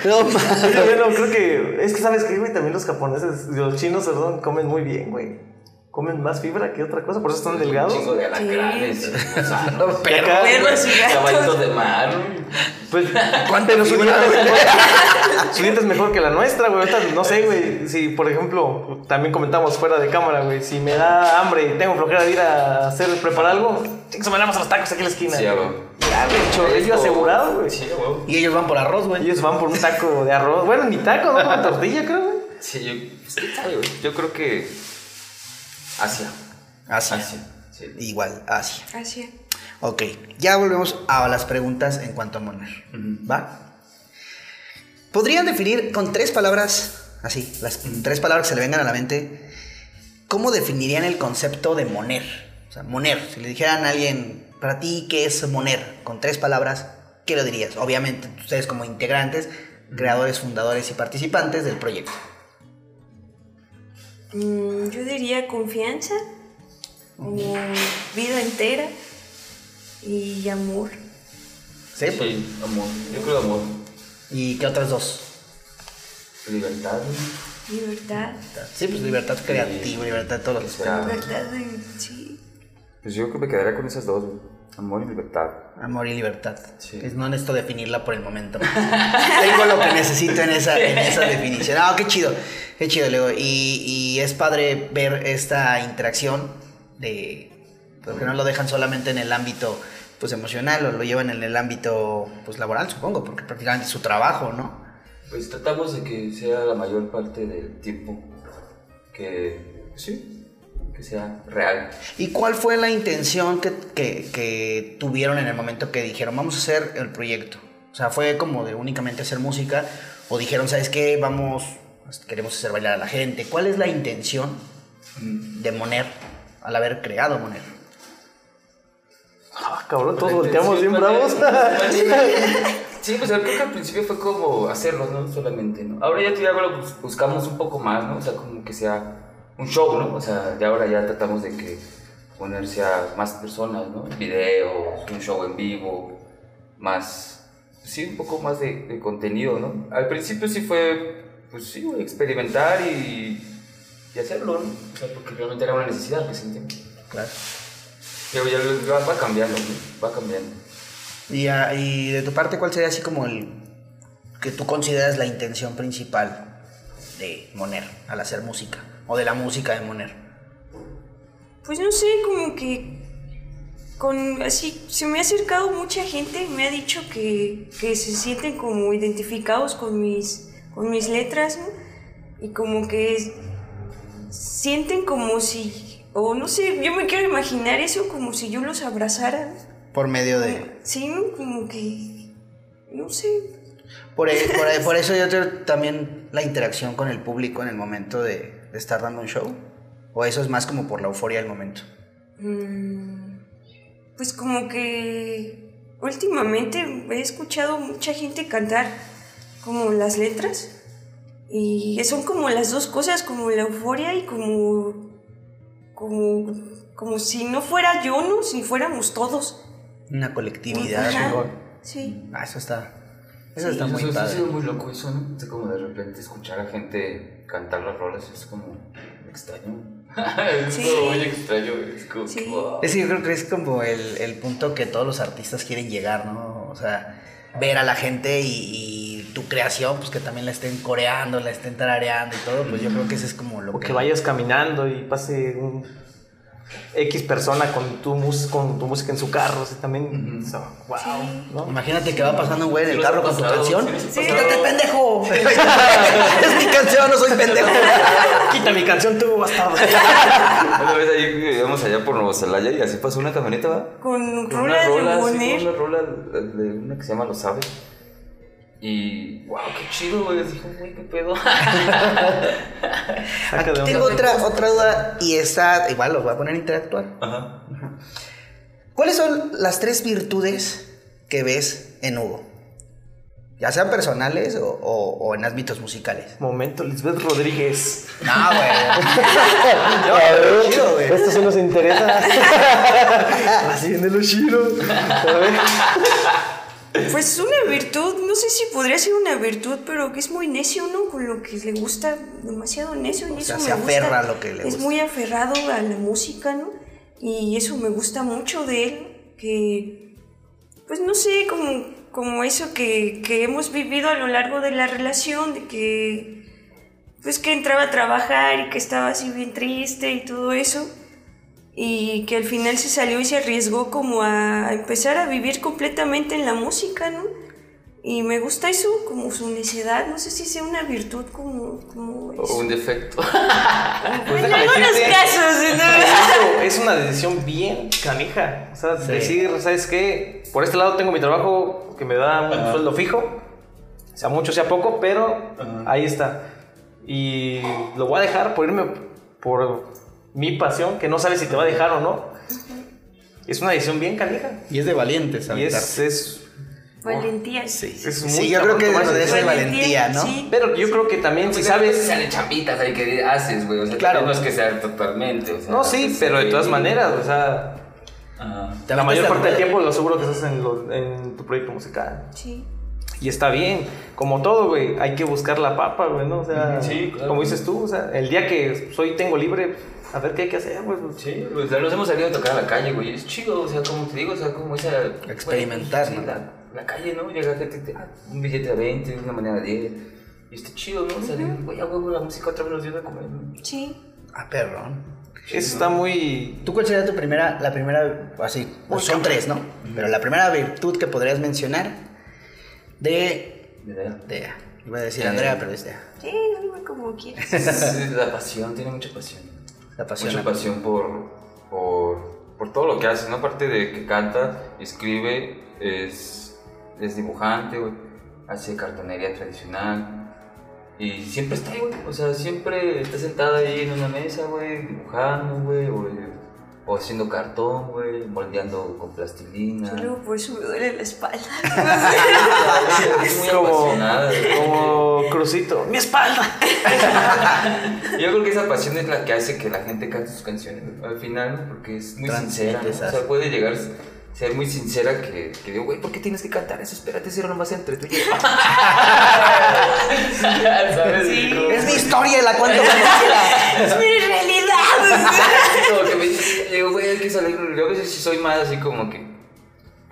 [0.04, 0.84] No, mames.
[0.84, 1.78] bueno, creo que.
[1.84, 2.52] Es que, ¿sabes qué, güey?
[2.52, 5.38] También los japoneses, los chinos, perdón, comen muy bien, güey.
[5.96, 7.94] Comen más fibra que otra cosa, por eso están delgados.
[7.94, 8.98] Un chingo de alacranes.
[10.02, 12.10] Perros y Caballitos de mar.
[12.90, 13.06] Pues,
[13.48, 14.44] ¿Cuánta pero su dieta, es güey?
[14.44, 14.58] mejor,
[15.54, 16.86] su dieta es mejor que la nuestra, güey.
[17.14, 17.88] No sé, güey.
[17.88, 20.62] Si, por ejemplo, también comentamos fuera de cámara, güey.
[20.62, 24.36] Si me da hambre y tengo flojera de ir a hacer, preparar algo, se me
[24.36, 25.36] damos a los tacos aquí en la esquina.
[25.38, 25.76] Sí, huevo.
[26.00, 27.70] Ya, de hecho, ello asegurado, güey.
[27.70, 28.22] Sí, huevo.
[28.26, 29.22] Y ellos van por arroz, güey.
[29.22, 30.66] Ellos van por un taco de arroz.
[30.66, 32.36] Bueno, ni taco, no con tortilla, creo, güey.
[32.60, 32.92] Sí, yo,
[33.22, 33.88] pues, ¿qué sabe, güey?
[34.02, 34.68] Yo creo que
[35.98, 36.30] Asia.
[36.88, 37.16] Asia.
[37.16, 37.38] Asia.
[37.72, 37.94] Sí.
[37.98, 38.84] Igual, Asia.
[38.94, 39.30] Así.
[39.80, 40.02] Ok,
[40.38, 42.84] ya volvemos a las preguntas en cuanto a Moner.
[43.30, 43.60] ¿Va?
[45.12, 48.92] ¿Podrían definir con tres palabras, así, las tres palabras que se le vengan a la
[48.92, 49.50] mente,
[50.28, 52.24] cómo definirían el concepto de Moner?
[52.68, 56.00] O sea, Moner, si le dijeran a alguien, para ti, ¿qué es Moner?
[56.04, 56.86] Con tres palabras,
[57.26, 57.76] ¿qué lo dirías?
[57.76, 59.48] Obviamente, ustedes como integrantes,
[59.94, 62.12] creadores, fundadores y participantes del proyecto.
[64.32, 66.14] Mm, yo diría confianza,
[67.16, 67.54] como
[68.14, 68.88] vida entera
[70.02, 70.90] y amor.
[71.94, 72.06] ¿Sí?
[72.16, 72.86] Pues, Sí, amor.
[73.14, 73.60] Yo creo amor.
[74.30, 75.20] ¿Y qué otras dos?
[76.48, 77.00] Libertad.
[77.70, 78.32] Libertad.
[78.74, 81.64] Sí, pues libertad creativa, libertad de todos los Que sea- Libertad de...
[81.98, 82.40] Sí.
[83.02, 84.24] Pues yo creo que me quedaría con esas dos.
[84.78, 85.48] Amor y libertad.
[85.80, 86.56] Amor y libertad.
[86.78, 87.00] Sí.
[87.02, 88.58] Es- no necesito definirla por el momento.
[89.40, 91.78] Tengo lo que necesito en esa, en esa definición.
[91.80, 92.32] Ah, qué chido.
[92.78, 93.30] Qué chido, Leo.
[93.30, 93.36] Y,
[93.86, 96.50] y es padre ver esta interacción
[96.98, 97.50] de.
[98.04, 99.80] Porque no lo dejan solamente en el ámbito
[100.20, 103.98] pues emocional o lo llevan en el ámbito pues laboral, supongo, porque prácticamente es su
[104.00, 104.80] trabajo, ¿no?
[105.28, 108.18] Pues tratamos de que sea la mayor parte del tiempo
[109.12, 110.35] que, pues sí,
[110.96, 111.90] que sea real.
[112.18, 116.54] ¿Y cuál fue la intención que, que- que tuvieron en el momento que dijeron, vamos
[116.54, 117.58] a hacer el proyecto?
[117.92, 119.84] O sea, ¿fue como de únicamente hacer música?
[120.28, 121.64] ¿O dijeron, sabes qué, vamos,
[122.26, 123.44] queremos hacer bailar a la gente?
[123.44, 124.50] ¿Cuál es la intención
[125.20, 126.06] de Moner
[126.62, 127.62] al haber creado Moner?
[129.58, 131.34] Ah, cabrón, todos volteamos bien bravos.
[133.00, 135.26] Sí, pues creo que al principio fue como hacerlo, ¿no?
[135.32, 136.04] Solamente, ¿no?
[136.04, 138.16] Ahora ya, ya lo bus- buscamos un poco más, ¿no?
[138.18, 139.25] O sea, como que sea
[139.58, 140.14] un show, ¿no?
[140.14, 141.78] O sea, ya ahora ya tratamos de que
[142.38, 144.04] ponerse a más personas, ¿no?
[144.18, 146.18] Videos, un show en vivo,
[146.78, 147.46] más,
[147.80, 149.86] pues sí, un poco más de, de contenido, ¿no?
[149.90, 153.42] Al principio sí fue, pues sí, experimentar y,
[154.14, 154.70] y hacerlo, ¿no?
[154.94, 156.74] O sea, porque realmente era una necesidad que sentimos.
[157.08, 157.28] Claro.
[158.32, 158.58] Pero ya
[158.92, 160.06] va, va cambiando, ¿no?
[160.06, 160.50] Va cambiando.
[161.30, 163.48] Y, ah, y de tu parte, ¿cuál sería así como el
[164.40, 166.60] que tú consideras la intención principal
[167.18, 168.78] de Moner al hacer música?
[169.06, 170.12] O de la música de Moner.
[171.64, 172.98] Pues no sé, como que
[173.98, 178.56] con así se me ha acercado mucha gente, me ha dicho que, que se sienten
[178.58, 182.44] como identificados con mis con mis letras, ¿no?
[182.46, 183.32] Y como que
[184.30, 188.82] sienten como si o no sé, yo me quiero imaginar eso como si yo los
[188.82, 189.52] abrazara.
[189.92, 190.78] Por medio de...
[190.82, 191.32] Sí, ¿no?
[191.36, 192.32] como que
[192.92, 193.28] no sé.
[194.14, 197.68] Por, e- por, e- por eso yo creo también la interacción con el público en
[197.68, 199.54] el momento de estar dando un show.
[200.14, 201.82] O eso es más como por la euforia del momento.
[202.38, 203.36] Mm,
[204.16, 205.70] Pues como que
[206.00, 208.86] últimamente he escuchado mucha gente cantar
[209.64, 210.82] como las letras
[211.50, 214.94] y son como las dos cosas, como la euforia y como
[215.94, 216.54] como
[216.94, 219.62] como si no fuera yo, no, si fuéramos todos.
[220.10, 221.08] Una colectividad.
[221.08, 221.44] Ajá.
[221.82, 222.22] Sí.
[222.32, 222.92] Ah, eso está.
[223.54, 224.36] Eso Sí, está muy eso, eso ha padre.
[224.36, 225.36] sido muy loco eso, ¿no?
[225.36, 228.76] Es como de repente escuchar a gente cantar las rolas, es como
[229.28, 229.82] extraño.
[230.66, 230.82] es Sí.
[230.94, 232.26] como muy extraño, es como...
[232.28, 232.44] Sí.
[232.48, 232.80] wow.
[232.82, 235.88] Es que yo creo que es como el, el punto que todos los artistas quieren
[235.90, 236.68] llegar, ¿no?
[236.70, 237.22] O sea,
[237.60, 241.50] ver a la gente y, y tu creación, pues que también la estén coreando, la
[241.50, 243.88] estén tarareando y todo, pues yo creo que eso es como lo O que...
[243.88, 245.84] que vayas caminando y pase un
[246.94, 250.42] X persona con tu, mus con tu música en su carro, así también.
[250.44, 250.98] o sea, wow,
[251.54, 251.66] ¿no?
[251.68, 253.86] Imagínate que va pasando un güey en el Sí, carro con tu canción.
[253.98, 254.20] sí, Sí.
[254.20, 255.22] ¡Quítate, pendejo!
[255.32, 257.68] es mi canción, no soy pendejo.
[258.52, 259.74] Quita mi canción, tú bastardo.
[260.82, 263.84] Una vez ahí íbamos allá por Nueva Zelaya y así pasó una camioneta, ¿va?
[264.02, 264.86] Con Con rolas
[265.32, 267.60] de sí, una rola de una que se llama Lo Sabe.
[268.88, 270.44] Y wow, qué chido, güey.
[270.44, 271.34] Dijo, güey, qué pedo.
[273.52, 277.04] Aquí tengo otra, otra duda y esta, igual los voy a poner a interactuar.
[277.20, 277.62] Ajá.
[278.94, 280.88] ¿Cuáles son las tres virtudes
[281.28, 282.44] que ves en Hugo?
[283.58, 286.38] Ya sean personales o, o- o en ámbitos musicales.
[286.40, 288.06] Momento, Lisbeth Rodríguez.
[288.22, 288.68] No, güey.
[290.06, 290.14] No,
[290.70, 291.10] chido, güey.
[291.12, 292.18] Esto sí nos interesa.
[293.72, 294.60] Así viene lo chido.
[294.60, 295.50] A ver.
[297.12, 300.86] Pues una virtud, no sé si podría ser una virtud, pero que es muy necio,
[300.88, 301.06] ¿no?
[301.10, 303.26] Con lo que le gusta, demasiado necio.
[303.28, 304.18] Y sea, eso se me aferra gusta.
[304.20, 304.82] a lo que le Es gusta.
[304.82, 306.70] muy aferrado a la música, ¿no?
[307.20, 309.06] Y eso me gusta mucho de él,
[309.38, 310.16] que,
[310.86, 314.86] pues no sé, como, como eso que, que hemos vivido a lo largo de la
[314.86, 316.44] relación, de que,
[317.22, 320.88] pues que entraba a trabajar y que estaba así bien triste y todo eso
[321.78, 326.34] y que al final se salió y se arriesgó como a empezar a vivir completamente
[326.34, 327.22] en la música, ¿no?
[328.02, 332.32] Y me gusta eso, como su necedad, no sé si sea una virtud como, como
[332.32, 332.42] eso.
[332.42, 333.20] O un defecto.
[334.28, 336.62] Pues en algunos decirte, casos, ¿no?
[336.62, 338.70] Es una decisión bien canija.
[338.72, 340.44] O sea, decir, ¿sabes qué?
[340.52, 343.22] Por este lado tengo mi trabajo que me da un sueldo fijo,
[344.14, 345.36] sea mucho, sea poco, pero
[345.84, 346.42] ahí está.
[347.06, 347.60] Y
[347.96, 348.84] lo voy a dejar por irme
[349.40, 349.84] por
[350.36, 352.26] mi pasión, que no sabes si te va a dejar o no.
[353.48, 354.50] Es una decisión bien canija.
[354.70, 356.42] Y es de valientes, Y es, es,
[357.02, 357.68] Valentía.
[357.68, 360.22] Sí, es muy sí yo creo que tomarse- ser valentía, ¿no?
[360.22, 360.48] Sí.
[360.50, 361.96] Pero yo creo que también si sabes...
[362.04, 363.78] Salen chapitas ahí que haces, güey.
[363.78, 364.22] O sea, Claro.
[364.22, 365.52] no es que sea totalmente.
[365.52, 367.76] O sea, No, sí, pues, pero de todas maneras, o sea,
[368.88, 372.24] la mayor parte del tiempo lo seguro que estás en, lo- en tu proyecto musical.
[372.34, 372.64] Sí.
[373.20, 376.40] Y está bien, como todo, güey, hay que buscar la papa, güey, ¿no?
[376.40, 377.28] O sea, Sí, claro.
[377.28, 379.76] como dices tú, o sea, el día que soy tengo libre,
[380.12, 380.98] a ver qué hay que hacer, güey.
[380.98, 383.14] pues, Sí, sea, nos hemos salido a tocar a la calle, güey.
[383.14, 385.06] Es chido, o sea, como te digo, o sea, como esa.
[385.28, 386.22] Experimentar, güey, ¿no?
[386.22, 387.30] sí, la, la calle, ¿no?
[387.30, 389.92] Llega gente, te- ah, un billete de 20, una manera de 10.
[390.50, 391.26] Y está chido, ¿no?
[391.26, 393.52] Salir, güey, a huevo, la música otra vez nos dio de comer, ¿no?
[393.62, 393.96] Sí.
[394.34, 395.16] Ah, perrón.
[395.48, 396.60] Eso está muy...
[396.64, 399.60] ¿Tú cuál sería tu primera, la primera, así, pues son tres, ¿no?
[399.94, 401.88] Pero la primera virtud que podrías mencionar
[402.98, 404.16] de, ¿Verdad?
[404.26, 404.48] de,
[404.86, 405.28] iba a decir Eh.
[405.28, 406.30] Andrea, pero es de, Sí,
[406.84, 407.46] como quieras.
[407.50, 409.42] Sí, la pasión, tiene mucha pasión.
[409.96, 410.32] La pasión.
[410.32, 411.30] Mucha pasión por,
[411.70, 412.18] por,
[412.58, 413.36] por todo lo que hace, ¿no?
[413.36, 416.58] Aparte de que canta, escribe, es,
[417.00, 417.92] es dibujante, güey,
[418.48, 420.34] hace cartonería tradicional.
[420.98, 421.92] Y siempre está ahí, güey.
[422.06, 426.08] O sea, siempre está sentada ahí en una mesa, güey, dibujando, güey, o,
[426.86, 429.92] o haciendo cartón, güey, moldeando con plastilina.
[429.96, 431.38] Y luego por eso me duele la espalda.
[433.24, 434.55] Es muy como, apasionada, güey.
[435.46, 435.86] Crucito.
[435.88, 436.58] ¡Mi espalda!
[438.18, 440.82] Yo creo que esa pasión es la que hace que la gente cante sus canciones
[441.04, 441.68] al final, ¿no?
[441.68, 442.82] porque es muy sincera.
[442.82, 442.90] ¿no?
[442.90, 443.76] O sea, puede llegar a
[444.36, 446.96] ser muy sincera que, que digo, güey, ¿por qué tienes que cantar eso?
[446.96, 448.24] Espérate, si era nomás entre tú y yo.
[450.40, 451.28] ¿Sabes?
[451.28, 451.56] Sí.
[451.70, 453.84] Es mi historia y la cuento cuando quiera.
[453.84, 454.74] es mi realidad.
[455.96, 457.56] como que me dice, digo, güey, hay que salir.
[457.76, 459.24] Yo a veces sí soy más así como que,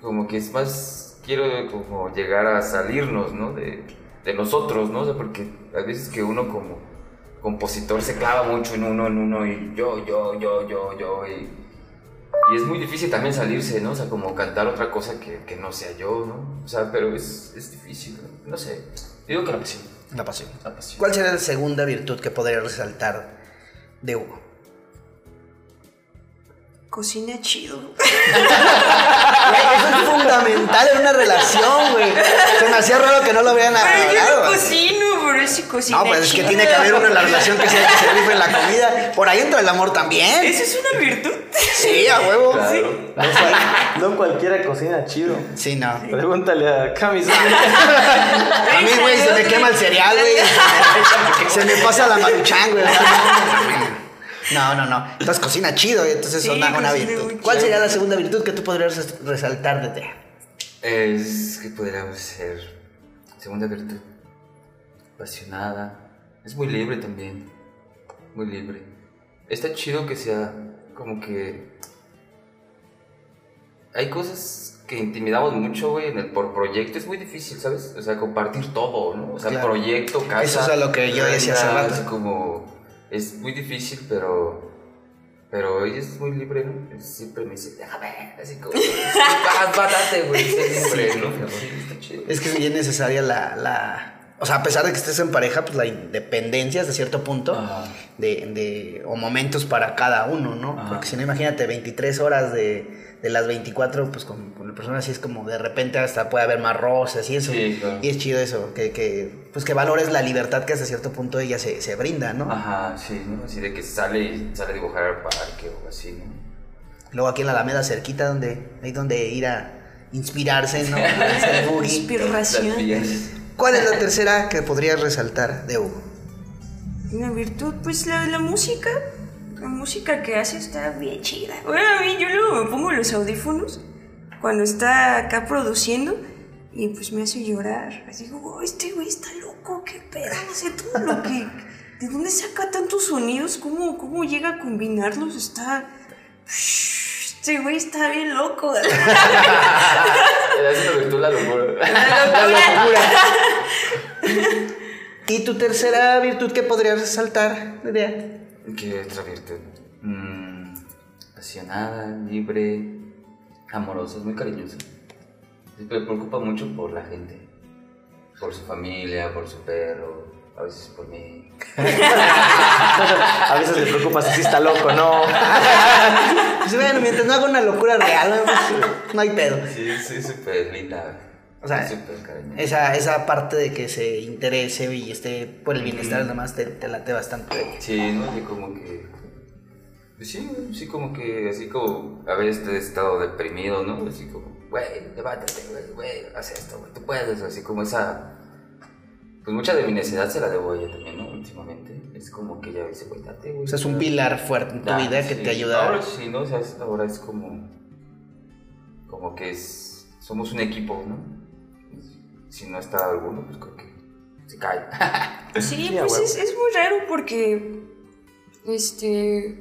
[0.01, 3.53] como que es más, quiero como llegar a salirnos, ¿no?
[3.53, 3.83] De,
[4.25, 5.01] de nosotros, ¿no?
[5.01, 6.79] O sea, porque a veces que uno como
[7.43, 11.51] compositor se clava mucho en uno, en uno, y yo, yo, yo, yo, yo, y,
[12.53, 13.93] y es muy difícil también salirse, ¿no?
[13.93, 16.63] O sea, como cantar otra cosa que, que no sea yo, ¿no?
[16.65, 18.51] O sea, pero es, es difícil, ¿no?
[18.53, 18.85] No sé.
[19.29, 19.83] Digo que la pasión.
[20.15, 20.49] La pasión.
[20.65, 20.99] La pasión.
[20.99, 23.39] ¿Cuál sería la segunda virtud que podrías resaltar
[24.01, 24.44] de Hugo?
[26.95, 27.77] Cocina chido.
[27.99, 32.13] Eso es fundamental en una relación, güey.
[32.61, 35.99] Se me hacía raro que no lo vean Pero yo no cocino, pero sí cocina
[35.99, 36.49] No, pues es que chido.
[36.51, 39.13] tiene que haber la relación que sea que se rife en la comida.
[39.17, 40.45] Por ahí entra el amor también.
[40.45, 41.33] ¿Eso es una virtud?
[41.75, 42.53] Sí, a huevo.
[42.53, 42.93] Claro.
[43.17, 43.55] No, cual-
[43.97, 45.35] no cualquiera cocina chido.
[45.57, 45.99] Sí, no.
[46.09, 47.27] Pregúntale a Camis.
[47.29, 50.37] A mí, güey, se me quema el cereal, güey.
[51.51, 52.85] Se me pasa la maruchan, güey.
[54.53, 55.07] No, no, no.
[55.19, 57.35] Entonces cocina chido, entonces Sí, una, virtud.
[57.43, 60.15] ¿Cuál sería la segunda virtud que tú podrías res- resaltar de Tea?
[60.83, 62.61] Es que podríamos ser
[63.39, 63.97] segunda virtud.
[65.15, 65.99] Apasionada.
[66.45, 67.51] Es muy libre también.
[68.35, 68.83] Muy libre.
[69.49, 70.53] Está chido que sea
[70.95, 71.73] como que.
[73.95, 76.99] Hay cosas que intimidamos mucho, güey, en el por proyecto.
[76.99, 77.95] Es muy difícil, ¿sabes?
[77.97, 79.35] O sea, compartir todo, ¿no?
[79.35, 79.69] O sea, Claro.
[79.69, 80.43] proyecto, casa.
[80.43, 82.05] Eso es a lo que yo decía hace rato.
[82.11, 82.74] como.
[83.15, 84.73] Es muy difícil, pero.
[85.51, 87.01] Pero ella es muy libre, ¿no?
[87.01, 88.73] Siempre me dice, déjame, así como.
[89.77, 91.49] Bátate, güey, libre, ¿no?
[91.49, 92.23] Sí, está chido.
[92.29, 94.35] Es que es bien necesaria la, la...
[94.41, 97.57] O sea, a pesar de que estés en pareja, pues la independencia hasta cierto punto
[98.19, 100.73] de, de- o momentos para cada uno, ¿no?
[100.79, 100.89] Ajá.
[100.89, 104.99] Porque si no, imagínate, 23 horas de, de las 24, pues con, con la persona
[104.99, 107.53] así es como de repente hasta puede haber más roces y eso.
[107.53, 107.99] Sí, claro.
[108.03, 111.41] Y es chido eso, que, que, pues que valores la libertad que hasta cierto punto
[111.41, 112.53] ella se, se brinda, ¿no?
[112.53, 113.45] Ajá, sí, ¿no?
[113.47, 116.25] Así de que sale y sale a dibujar al parque o así, ¿no?
[117.13, 119.73] Luego aquí en la Alameda cerquita, donde, ahí donde ir a
[120.13, 120.99] inspirarse, ¿no?
[121.83, 122.77] Inspiración.
[123.57, 126.03] ¿Cuál es la tercera que podrías resaltar de Hugo?
[127.11, 128.91] Una virtud, pues la, la música.
[129.61, 131.55] La música que hace está bien chida.
[131.65, 133.81] Bueno, a mí yo luego me pongo los audífonos
[134.41, 136.17] cuando está acá produciendo
[136.73, 138.05] y pues me hace llorar.
[138.09, 141.47] Así digo, "Oh, este güey está loco, qué pedo, no sé todo lo que...
[142.01, 143.57] ¿De dónde saca tantos sonidos?
[143.57, 145.37] ¿Cómo, cómo llega a combinarlos?
[145.37, 145.85] Está...
[146.47, 148.75] Este güey está bien loco.
[150.63, 151.65] La virtud, la locura.
[151.75, 153.01] La locura.
[155.29, 158.44] ¿Y tu tercera virtud que podrías resaltar, Nerea?
[158.65, 159.59] ¿Qué virtud?
[160.01, 160.75] Mm,
[161.33, 162.83] apasionada, libre,
[163.71, 164.79] amorosa, es muy cariñosa.
[165.79, 167.47] Me preocupa mucho por la gente.
[168.41, 171.53] Por su familia, por su perro, a veces por mí.
[171.77, 175.23] A veces le preocupa si está loco, no.
[176.61, 179.59] Pues bueno, mientras no haga una locura real, no, Pues, no hay pedo.
[179.67, 181.19] Sí, sí, súper linda.
[181.65, 181.89] O sea.
[182.57, 186.67] Esa, esa parte de que se interese y esté por el bienestar nada más te,
[186.67, 187.77] te late bastante.
[187.79, 188.31] Sí, ¿no?
[188.31, 189.07] Así como que.
[190.17, 194.07] Pues sí, sí, como que, así como a veces he estado deprimido, ¿no?
[194.07, 194.85] Así como, güey,
[195.17, 195.63] levántate,
[195.93, 198.31] güey, haz esto, güey, tú puedes, así como esa.
[199.43, 201.31] Pues mucha de mi necesidad se la debo a ella también, ¿no?
[201.31, 202.01] Últimamente.
[202.15, 203.65] Es como que ella dice, güey, date, güey.
[203.65, 203.99] O sea, es un ya".
[203.99, 205.87] pilar fuerte en tu vida que te ayuda.
[205.87, 206.43] Ahora sí, ¿no?
[206.43, 207.69] O sea, ahora es como.
[209.09, 210.09] Como que es.
[210.21, 211.44] Somos un equipo, ¿no?
[212.55, 213.93] Si no está alguno, pues creo que
[214.47, 214.87] se cae.
[215.61, 217.83] Sí, pues es, es muy raro porque,
[218.65, 219.61] este,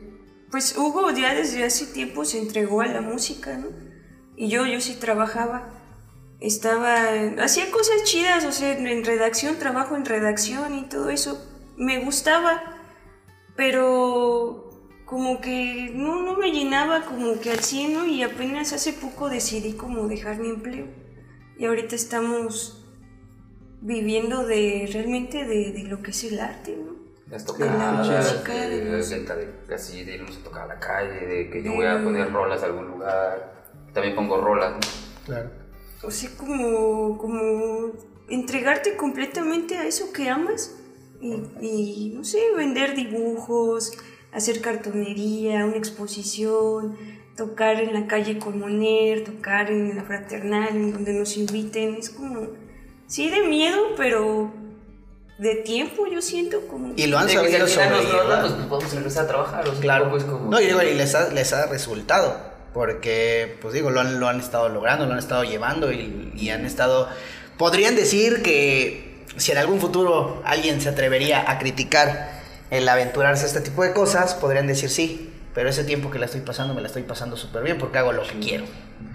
[0.52, 3.68] pues Hugo ya desde hace tiempo se entregó a la música, ¿no?
[4.36, 5.70] Y yo, yo sí trabajaba,
[6.40, 7.10] estaba,
[7.42, 11.44] hacía cosas chidas, o sea, en, redacción, trabajo en redacción y todo eso,
[11.76, 12.62] me gustaba,
[13.56, 14.70] pero
[15.06, 18.06] como que no, no me llenaba como que al 100, ¿no?
[18.06, 20.86] Y apenas hace poco decidí como dejar mi empleo.
[21.58, 22.83] Y ahorita estamos
[23.84, 26.94] viviendo de realmente de, de lo que es el arte, ¿no?
[27.30, 30.80] Las De la tocadas, música, de, de de así, de irnos a tocar a la
[30.80, 33.66] calle, de que yo voy a poner rolas a algún lugar.
[33.94, 34.80] También pongo rolas, ¿no?
[35.26, 35.50] Claro.
[36.02, 37.92] O sea, como, como
[38.30, 40.76] entregarte completamente a eso que amas
[41.22, 43.94] y, y, no sé, vender dibujos,
[44.32, 46.98] hacer cartonería, una exposición,
[47.36, 51.96] tocar en la calle con Moner, tocar en la fraternal, en donde nos inviten.
[51.96, 52.50] Es como,
[53.14, 54.52] sí, de miedo, pero
[55.38, 56.94] de tiempo yo siento como...
[56.96, 58.42] Y lo han De que si sabido al final nos sobrellevar.
[58.42, 59.68] pues vamos a regresar a trabajar.
[59.68, 60.04] O sea, Claro.
[60.06, 62.36] tampoco es como No, y que- digo, y les ha, les ha resultado.
[62.74, 66.50] Porque, pues digo, lo han, lo han estado logrando, lo han estado llevando y, y
[66.50, 67.08] han estado.
[67.58, 72.42] Podrían decir que si en algún futuro alguien se atrevería a criticar
[72.72, 75.30] el aventurarse a este tipo de cosas, podrían decir sí.
[75.54, 78.12] Pero ese tiempo que la estoy pasando, me la estoy pasando súper bien porque hago
[78.12, 78.66] lo que quiero.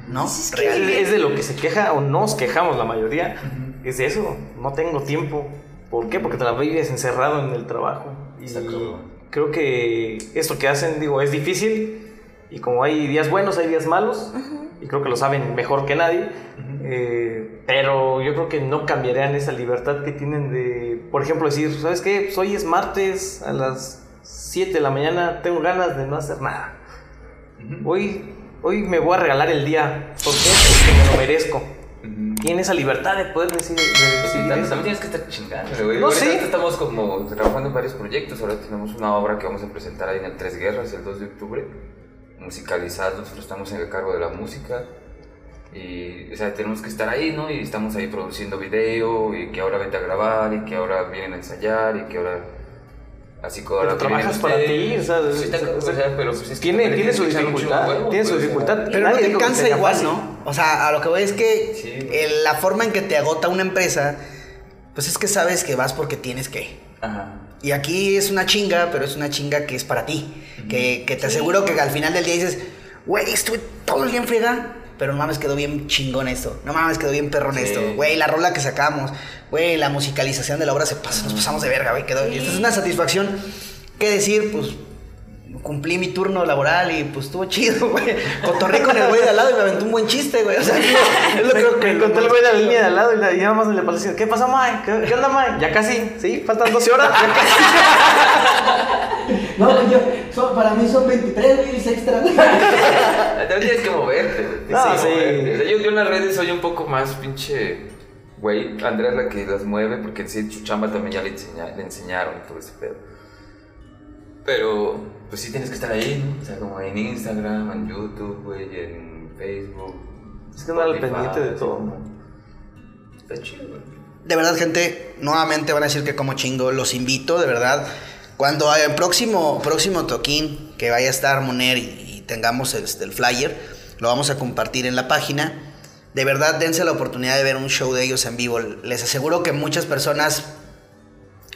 [0.06, 0.26] ¿No?
[0.26, 0.88] Es que- Real.
[0.88, 3.36] Es de lo que se queja o nos quejamos la mayoría.
[3.84, 4.36] Es de eso.
[4.60, 5.46] No tengo tiempo.
[5.90, 6.20] ¿Por qué?
[6.20, 8.12] Porque te la vives encerrado en el trabajo.
[8.40, 8.98] Y Exacto.
[9.30, 12.04] creo que esto que hacen, digo, es difícil.
[12.50, 14.32] Y como hay días buenos, hay días malos.
[14.80, 16.28] Y creo que lo saben mejor que nadie.
[16.82, 21.72] Eh, pero yo creo que no cambiarían esa libertad que tienen de, por ejemplo, decir,
[21.74, 22.22] ¿sabes qué?
[22.26, 26.40] Pues hoy es martes a las 7 de la mañana, tengo ganas de no hacer
[26.40, 26.74] nada.
[27.84, 28.22] Hoy,
[28.62, 30.14] hoy me voy a regalar el día.
[30.24, 30.48] ¿Por qué?
[30.48, 31.62] Porque me lo merezco.
[32.48, 36.00] Tiene esa libertad de poder decir, de Sí, también, tienes que estar chingando, güey.
[36.00, 36.30] No, Ahorita sí.
[36.30, 38.40] Estamos como trabajando en varios proyectos.
[38.40, 41.20] Ahora tenemos una obra que vamos a presentar ahí en el Tres Guerras el 2
[41.20, 41.66] de octubre.
[42.38, 44.82] Musicalizada, nosotros estamos en el cargo de la música.
[45.74, 47.50] Y, o sea, tenemos que estar ahí, ¿no?
[47.50, 49.34] Y estamos ahí produciendo video.
[49.34, 50.54] Y que ahora vete a grabar.
[50.54, 51.98] Y que ahora vienen a ensayar.
[51.98, 52.40] Y que ahora.
[53.42, 53.82] Así ahora.
[53.82, 56.88] Pero trabajas para ti, o sea, Sí, está- o sea, pero pues es que tiene,
[56.90, 58.78] tiene su dificultad, huevo, tiene su pues, dificultad.
[58.86, 60.08] Pero no Nadie te dijo que cansa igual, fácil.
[60.08, 60.38] ¿no?
[60.44, 62.08] O sea, a lo que voy es que Sí.
[62.12, 64.16] el- la forma en que te agota una empresa,
[64.94, 66.80] pues es que sabes que vas porque tienes que.
[67.00, 67.34] Ajá.
[67.62, 70.32] Y aquí es una chinga, pero es una chinga que es para ti.
[70.68, 72.58] Que, que te aseguro que al final del día dices,
[73.06, 76.60] güey, estuve todo el día en friega, pero no mames, quedó bien chingón esto.
[76.64, 77.62] No mames, quedó bien perrón Sí.
[77.62, 77.80] esto.
[77.94, 79.12] Güey, la rola que sacamos,
[79.50, 82.26] güey, la musicalización de la obra se pasa, nos pasamos de verga, güey, quedó.
[82.28, 83.28] Y esto es una satisfacción.
[83.98, 84.52] ¿Qué decir?
[84.52, 84.68] Pues
[85.62, 88.16] cumplí mi turno laboral y pues estuvo chido, güey.
[88.44, 90.56] Cotorré con el güey de al lado y me aventó un buen chiste, güey.
[90.56, 92.94] O sea, es lo, creo que Me encontré el güey de la línea de al
[92.96, 94.82] lado y, la- y nada más le así, ¿qué pasó, Mike?
[94.84, 95.56] ¿Qué, qué onda, Mike?
[95.60, 96.44] Ya casi, ¿sí?
[96.46, 97.10] Faltan 12 horas.
[97.20, 97.48] Ya casi.
[99.58, 99.98] No, yo,
[100.34, 102.22] son- para mí son 23 mil extra.
[103.58, 105.06] También tienes que moverte, No, que sí.
[105.08, 105.54] moverte.
[105.54, 107.88] O sea, yo, yo en las redes soy un poco más pinche.
[108.38, 111.74] Güey, Andrea es la que las mueve porque sí, su chamba también ya le, enseña-
[111.76, 112.94] le enseñaron y todo ese pedo.
[114.44, 116.40] Pero, pues sí tienes que estar ahí, ¿no?
[116.40, 119.94] O sea, como en Instagram, en YouTube, güey, en Facebook.
[120.54, 121.76] Es que andar al pendiente de todo.
[121.78, 121.96] como-
[123.16, 123.80] Está chido, güey.
[124.24, 127.86] De verdad, gente, nuevamente van a decir que como chingo, los invito, de verdad.
[128.36, 131.82] Cuando el próximo, próximo toquín que vaya a estar Moner y
[132.28, 133.58] tengamos este, el flyer,
[133.98, 135.74] lo vamos a compartir en la página.
[136.14, 138.60] De verdad, dense la oportunidad de ver un show de ellos en vivo.
[138.60, 140.44] Les aseguro que muchas personas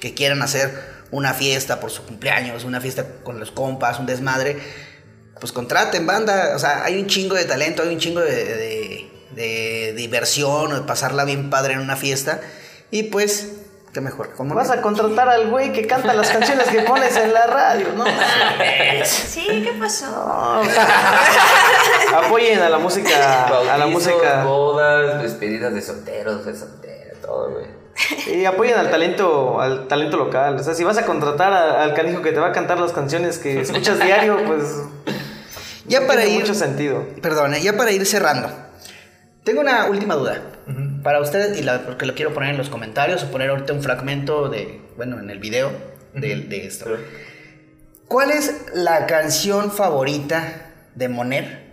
[0.00, 0.76] que quieran hacer
[1.12, 4.58] una fiesta por su cumpleaños, una fiesta con los compas, un desmadre,
[5.38, 6.56] pues contraten banda.
[6.56, 10.74] O sea, hay un chingo de talento, hay un chingo de, de, de diversión, o
[10.74, 12.40] de pasarla bien padre en una fiesta.
[12.90, 13.48] Y pues,
[13.92, 14.30] qué mejor.
[14.36, 17.88] ¿Cómo Vas a contratar al güey que canta las canciones que pones en la radio,
[17.96, 18.04] ¿no?
[19.04, 20.62] Sí, ¿qué pasó?
[22.16, 27.50] Apoyen a la música, a la Bautizos, música bodas, despedidas de solteros, de solteras, todo,
[27.50, 27.66] güey.
[28.34, 30.56] y apoyen al talento, al talento local.
[30.56, 32.92] O sea, si vas a contratar a- al canijo que te va a cantar las
[32.92, 34.62] canciones que escuchas diario, pues
[35.86, 36.40] Ya no para tiene ir.
[36.42, 37.04] mucho sentido.
[37.20, 38.50] Perdón, eh, ya para ir cerrando.
[39.44, 40.40] Tengo una última duda.
[41.02, 43.82] Para ustedes, y la- porque lo quiero poner en los comentarios o poner ahorita un
[43.82, 45.70] fragmento de, bueno, en el video
[46.14, 46.86] de, de esto.
[48.08, 51.72] ¿Cuál es la canción favorita de Moner?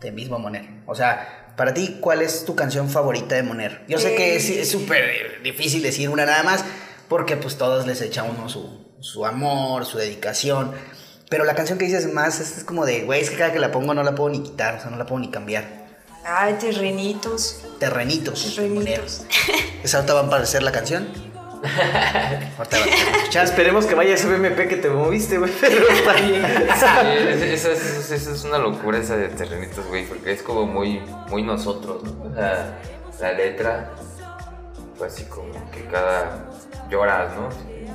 [0.00, 0.64] De mismo Moner.
[0.86, 3.82] O sea, para ti, ¿cuál es tu canción favorita de Moner?
[3.88, 6.64] Yo sé que es súper difícil decir una nada más,
[7.08, 10.72] porque pues todos les echa uno su, su amor, su dedicación.
[11.30, 13.70] Pero la canción que dices más es como de, güey, es que cada que la
[13.70, 15.83] pongo no la puedo ni quitar, o sea, no la puedo ni cambiar.
[16.24, 17.60] Ay, terrenitos.
[17.78, 18.54] Terrenitos.
[18.56, 19.22] Terrenitos.
[19.82, 21.08] ¿Esa ahorita va a aparecer la canción?
[22.58, 23.44] Ahorita va a escuchar.
[23.44, 26.42] Esperemos que vaya ese BMP que te moviste, güey, pero está bien.
[27.38, 31.00] Sí, esa, esa- esa es una locura esa de terrenitos, güey, porque es como muy,
[31.30, 32.24] muy nosotros, ¿no?
[32.30, 32.78] O sea,
[33.20, 33.92] la letra,
[34.98, 36.50] pues así como que cada
[36.90, 37.50] lloras, ¿no?
[37.50, 37.86] Sí,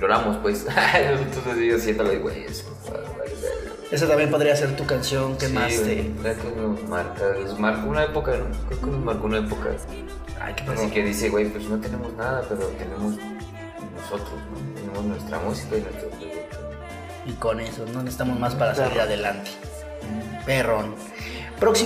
[0.00, 0.64] Lloramos, pues.
[0.64, 2.71] Nosotros así haciéndole, güey, eso.
[3.92, 6.10] Esa también podría ser tu canción que Sí, más te...
[6.22, 8.46] la que nos marca, nos marcó una época, ¿no?
[8.68, 9.68] Creo que nos marcó una época.
[10.40, 13.16] Ay, qué Así que dice, güey, pues no tenemos nada, pero tenemos
[13.94, 14.74] nosotros, ¿no?
[14.80, 16.58] Tenemos nuestra música y nuestro producto.
[17.26, 19.50] Y con eso, no necesitamos más para salir adelante.
[20.46, 20.94] Perrón.
[21.60, 21.80] Próximo